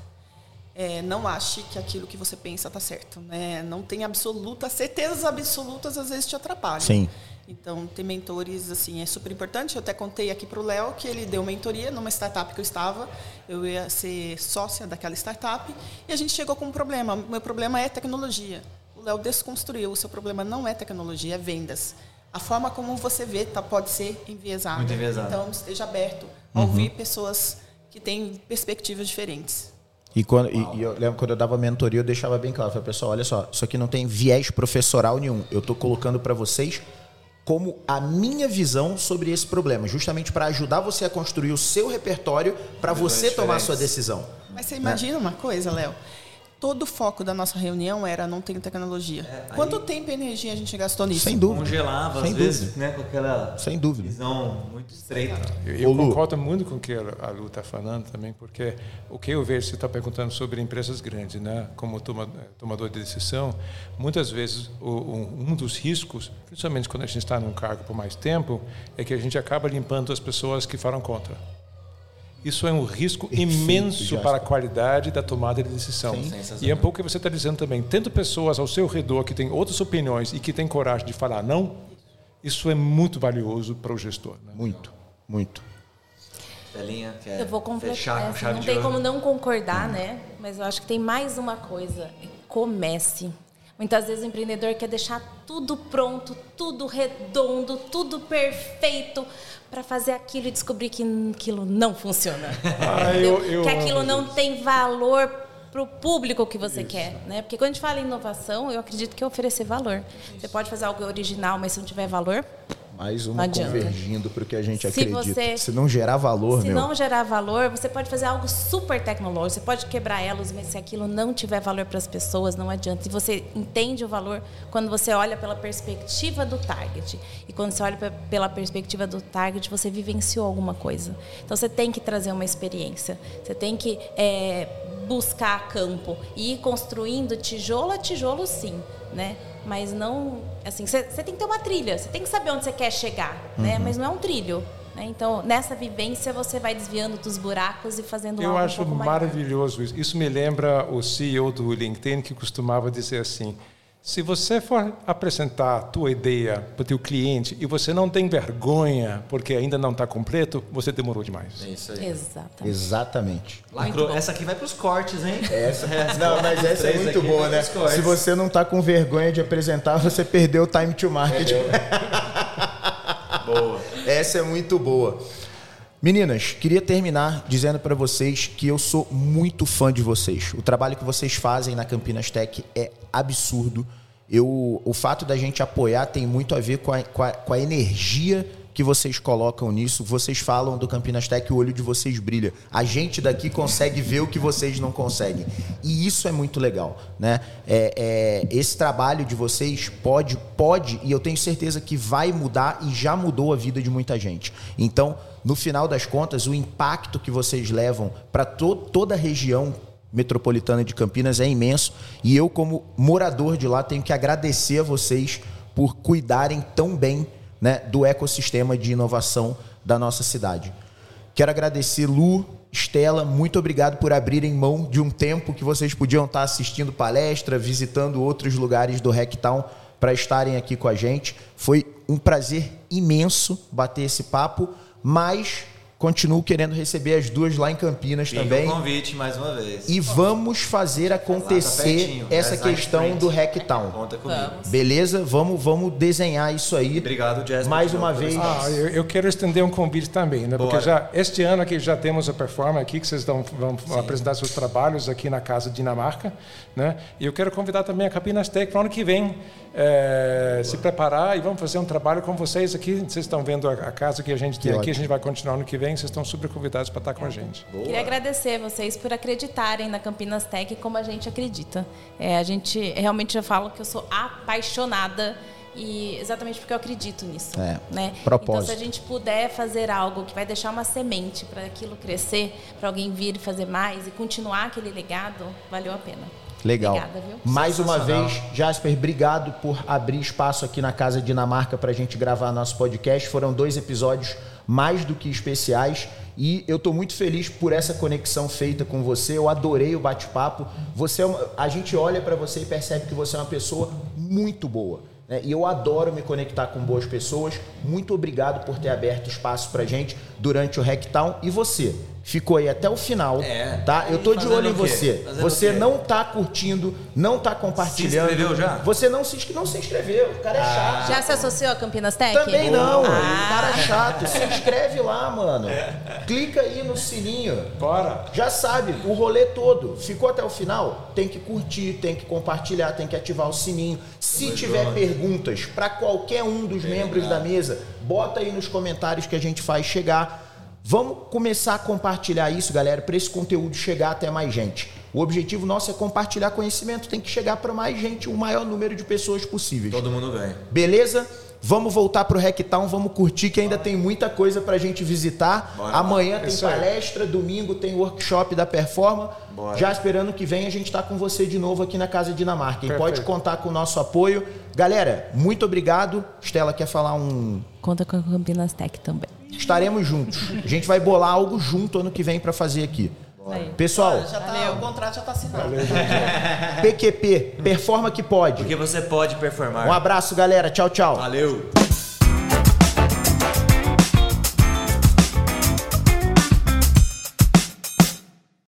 [0.75, 3.21] É, não ache que aquilo que você pensa está certo.
[3.21, 3.63] Né?
[3.63, 6.81] Não tem absoluta, certezas absolutas às vezes te atrapalham.
[6.81, 7.11] Sim.
[7.51, 9.75] Então, ter mentores assim é super importante.
[9.75, 12.63] Eu até contei aqui para o Léo que ele deu mentoria numa startup que eu
[12.63, 13.09] estava.
[13.49, 15.75] Eu ia ser sócia daquela startup
[16.07, 17.15] e a gente chegou com um problema.
[17.15, 18.63] O meu problema é tecnologia.
[18.95, 19.91] O Léo desconstruiu.
[19.91, 21.95] O seu problema não é tecnologia, é vendas.
[22.31, 24.81] A forma como você vê tá, pode ser enviesada.
[24.81, 25.29] Muito enviesado.
[25.29, 26.67] Então, esteja aberto a uhum.
[26.67, 27.57] ouvir pessoas
[27.91, 29.73] que têm perspectivas diferentes.
[30.15, 32.69] E, quando, e, e, eu lembro quando eu dava mentoria, eu deixava bem claro.
[32.69, 35.43] Eu falei, pessoal, olha só, isso aqui não tem viés professoral nenhum.
[35.51, 36.83] Eu estou colocando para vocês
[37.49, 41.89] como a minha visão sobre esse problema, justamente para ajudar você a construir o seu
[41.89, 44.23] repertório para você tomar a sua decisão.
[44.51, 45.19] Mas você imagina né?
[45.19, 45.95] uma coisa, Léo?
[46.61, 49.23] Todo o foco da nossa reunião era não ter tecnologia.
[49.23, 51.21] É, Quanto tempo e energia a gente gastou nisso?
[51.21, 51.61] Sem dúvida.
[51.65, 52.45] Congelava, Sem às dúvida.
[52.45, 54.09] vezes, né, com aquela Sem dúvida.
[54.09, 55.37] visão muito estreita.
[55.65, 58.75] Eu, eu concordo muito com o que a Lu está falando também, porque
[59.09, 63.55] o que eu vejo, você está perguntando sobre empresas grandes, né, como tomador de decisão,
[63.97, 68.15] muitas vezes o, um dos riscos, principalmente quando a gente está num cargo por mais
[68.17, 68.61] tempo,
[68.97, 71.37] é que a gente acaba limpando as pessoas que falam contra.
[72.45, 76.15] Isso é um risco imenso para a qualidade da tomada de decisão.
[76.61, 77.83] E é um pouco o que você está dizendo também.
[77.83, 81.43] Tendo pessoas ao seu redor que têm outras opiniões e que têm coragem de falar
[81.43, 81.77] não,
[82.43, 84.37] isso é muito valioso para o gestor.
[84.45, 84.53] Né?
[84.55, 84.93] Muito,
[85.29, 85.63] muito.
[86.73, 88.31] Belinha, quer eu vou completar.
[88.31, 90.21] Essa, não tem como não concordar, né?
[90.39, 92.11] Mas eu acho que tem mais uma coisa.
[92.47, 93.33] Comece.
[93.79, 99.25] Muitas vezes o empreendedor quer deixar tudo pronto, tudo redondo, tudo perfeito
[99.71, 101.05] para fazer aquilo e descobrir que
[101.35, 102.49] aquilo não funciona.
[102.81, 104.35] Ah, eu, eu que aquilo não isso.
[104.35, 105.29] tem valor
[105.71, 106.91] para o público que você isso.
[106.91, 107.43] quer, né?
[107.43, 110.03] Porque quando a gente fala em inovação, eu acredito que é oferecer valor.
[110.09, 110.41] Isso.
[110.41, 112.45] Você pode fazer algo original, mas se não tiver valor,
[112.99, 115.23] Mais uma convergindo para o que a gente Se acredita.
[115.23, 116.75] você- Se não gerar valor, Se meu.
[116.77, 119.51] não gerar valor, você pode fazer algo super tecnológico.
[119.55, 123.07] Você pode quebrar elos, mas se aquilo não tiver valor para as pessoas, não adianta.
[123.07, 124.43] E você entende o valor
[124.73, 127.17] quando você olha pela perspectiva do target.
[127.49, 131.15] E quando você olha pe- pela perspectiva do target, você vivenciou alguma coisa.
[131.45, 133.17] Então você tem que trazer uma experiência.
[133.45, 134.67] Você tem que é,
[135.07, 138.75] buscar campo e ir construindo tijolo a tijolo, sim,
[139.15, 139.37] né?
[139.69, 141.99] Mas não, assim, você tem que ter uma trilha.
[141.99, 143.79] Você tem que saber onde você quer chegar, né?
[143.79, 144.65] Mas não é um trilho.
[144.97, 145.05] né?
[145.05, 149.95] Então, nessa vivência, você vai desviando dos buracos e fazendo Eu acho um maravilhoso isso.
[149.95, 153.57] Isso me lembra o CEO do LinkedIn que costumava dizer assim:
[154.03, 158.29] se você for apresentar a tua ideia para o teu cliente e você não tem
[158.29, 161.63] vergonha porque ainda não está completo, você demorou demais.
[161.65, 162.07] É isso aí.
[162.07, 162.65] Exatamente.
[162.65, 163.65] Exatamente.
[164.15, 165.41] Essa aqui vai pros cortes, hein?
[165.51, 165.87] Essa,
[166.19, 167.63] não, mas essa é muito boa, né?
[167.63, 171.53] Se você não tá com vergonha de apresentar, você perdeu o time to market.
[173.45, 173.81] Boa.
[174.07, 175.19] Essa é muito boa.
[176.01, 180.55] Meninas, queria terminar dizendo para vocês que eu sou muito fã de vocês.
[180.55, 183.85] O trabalho que vocês fazem na Campinas Tech é absurdo.
[184.31, 187.53] Eu, o fato da gente apoiar tem muito a ver com a, com a- com
[187.53, 188.47] a energia
[188.79, 190.05] que vocês colocam nisso.
[190.05, 192.55] Vocês falam do Campinas Tech, o olho de vocês brilha.
[192.71, 195.45] A gente daqui consegue ver o que vocês não conseguem.
[195.83, 197.41] E isso é muito legal, né?
[197.67, 202.79] É, é, esse trabalho de vocês pode, pode, e eu tenho certeza que vai mudar
[202.83, 204.53] e já mudou a vida de muita gente.
[204.79, 209.75] Então, no final das contas, o impacto que vocês levam para toda a região
[210.13, 211.95] metropolitana de Campinas é imenso.
[212.23, 215.41] E eu, como morador de lá, tenho que agradecer a vocês
[215.75, 217.27] por cuidarem tão bem
[217.61, 220.73] né, do ecossistema de inovação da nossa cidade.
[221.35, 226.25] Quero agradecer Lu, Estela, muito obrigado por abrirem mão de um tempo que vocês podiam
[226.25, 229.65] estar assistindo palestra, visitando outros lugares do Hacktown
[229.99, 231.35] para estarem aqui com a gente.
[231.57, 234.69] Foi um prazer imenso bater esse papo,
[235.03, 235.65] mas
[235.99, 238.69] continuo querendo receber as duas lá em Campinas Fica também.
[238.69, 239.89] o convite mais uma vez.
[239.89, 243.19] E vamos fazer acontecer pertinho, essa design questão sprint.
[243.21, 243.91] do Hacktown.
[243.91, 244.41] Conta comigo.
[244.41, 244.69] Vamos.
[244.69, 245.25] Beleza?
[245.25, 246.99] Vamos, vamos desenhar isso aí.
[246.99, 247.67] Obrigado, Jess.
[247.67, 248.37] Mais uma vez.
[248.37, 250.57] Ah, eu, eu quero estender um convite também, né?
[250.57, 250.81] Porque Bora.
[250.81, 254.53] já este ano aqui já temos a performance aqui que vocês vão, vão apresentar seus
[254.53, 256.33] trabalhos aqui na Casa Dinamarca,
[256.77, 256.97] né?
[257.19, 259.35] E eu quero convidar também a Campinas Tech para o ano que vem
[259.75, 262.95] eh, se preparar e vamos fazer um trabalho com vocês aqui.
[262.95, 264.95] Vocês estão vendo a, a casa que a gente tem Que aqui, a ótimo.
[264.95, 265.88] gente vai continuar ano que vem.
[265.97, 267.65] Vocês estão super convidados para estar com a gente.
[267.71, 271.87] Queria agradecer vocês por acreditarem na Campinas Tech como a gente acredita.
[272.19, 275.37] É, a gente realmente eu falo que eu sou apaixonada
[275.75, 277.59] e exatamente porque eu acredito nisso.
[277.61, 278.13] É, né?
[278.25, 278.65] propósito.
[278.65, 282.55] Então, se a gente puder fazer algo que vai deixar uma semente para aquilo crescer,
[282.81, 286.27] para alguém vir e fazer mais e continuar aquele legado, valeu a pena.
[286.65, 286.97] Legal.
[286.97, 287.41] Obrigada, viu?
[287.45, 292.19] Mais uma vez, Jasper, obrigado por abrir espaço aqui na Casa Dinamarca para a gente
[292.19, 293.29] gravar nosso podcast.
[293.29, 294.37] Foram dois episódios
[294.69, 299.39] mais do que especiais e eu estou muito feliz por essa conexão feita com você.
[299.39, 300.67] Eu adorei o bate-papo.
[300.95, 303.91] Você, é uma- a gente olha para você e percebe que você é uma pessoa
[304.15, 305.01] muito boa.
[305.27, 305.41] né?
[305.45, 307.55] E eu adoro me conectar com boas pessoas.
[307.85, 311.35] Muito obrigado por ter aberto espaço para gente durante o Hacktown.
[311.43, 311.95] E você?
[312.29, 313.79] Ficou aí até o final, É.
[313.87, 314.05] tá?
[314.11, 315.23] Eu tô de olho em você.
[315.25, 318.29] Fazendo você não tá curtindo, não tá compartilhando.
[318.29, 318.77] Se inscreveu já?
[318.85, 320.33] Você não se, não se inscreveu.
[320.33, 321.09] O cara é chato.
[321.09, 322.35] Já se associou a Campinas Tech?
[322.35, 323.03] Também não.
[323.03, 323.09] Ah.
[323.09, 324.27] O cara é chato.
[324.27, 325.69] Se inscreve lá, mano.
[326.27, 327.65] Clica aí no sininho.
[327.79, 328.27] Bora!
[328.35, 329.97] Já sabe, o rolê todo.
[329.97, 331.11] Ficou até o final?
[331.15, 333.99] Tem que curtir, tem que compartilhar, tem que ativar o sininho.
[334.21, 339.35] Se tiver perguntas para qualquer um dos membros da mesa, bota aí nos comentários que
[339.35, 340.45] a gente faz chegar.
[340.91, 344.91] Vamos começar a compartilhar isso, galera, para esse conteúdo chegar até mais gente.
[345.13, 348.97] O objetivo nosso é compartilhar conhecimento, tem que chegar para mais gente, o maior número
[348.97, 349.93] de pessoas possíveis.
[349.93, 350.57] Todo mundo ganha.
[350.71, 351.27] Beleza?
[351.61, 355.75] Vamos voltar pro Hacktown, vamos curtir que ainda tem muita coisa pra gente visitar.
[355.77, 355.95] Bora.
[355.95, 356.73] Amanhã tem Isso aí.
[356.73, 359.33] palestra, domingo tem workshop da Performa.
[359.51, 359.77] Bora.
[359.77, 362.87] Já esperando que vem a gente tá com você de novo aqui na Casa Dinamarca.
[362.87, 364.43] E pode contar com o nosso apoio.
[364.75, 366.25] Galera, muito obrigado.
[366.41, 369.38] Estela quer falar um Conta com a Campinas Tech também.
[369.51, 370.51] Estaremos juntos.
[370.65, 373.11] A gente vai bolar algo junto ano que vem pra fazer aqui.
[373.51, 373.71] Aí.
[373.77, 375.71] Pessoal, Já tá, o contrato já está assinado.
[376.83, 378.59] PQP, performa que pode.
[378.59, 379.87] Porque você pode performar.
[379.89, 380.69] Um abraço, galera.
[380.69, 381.17] Tchau, tchau.
[381.17, 381.71] Valeu.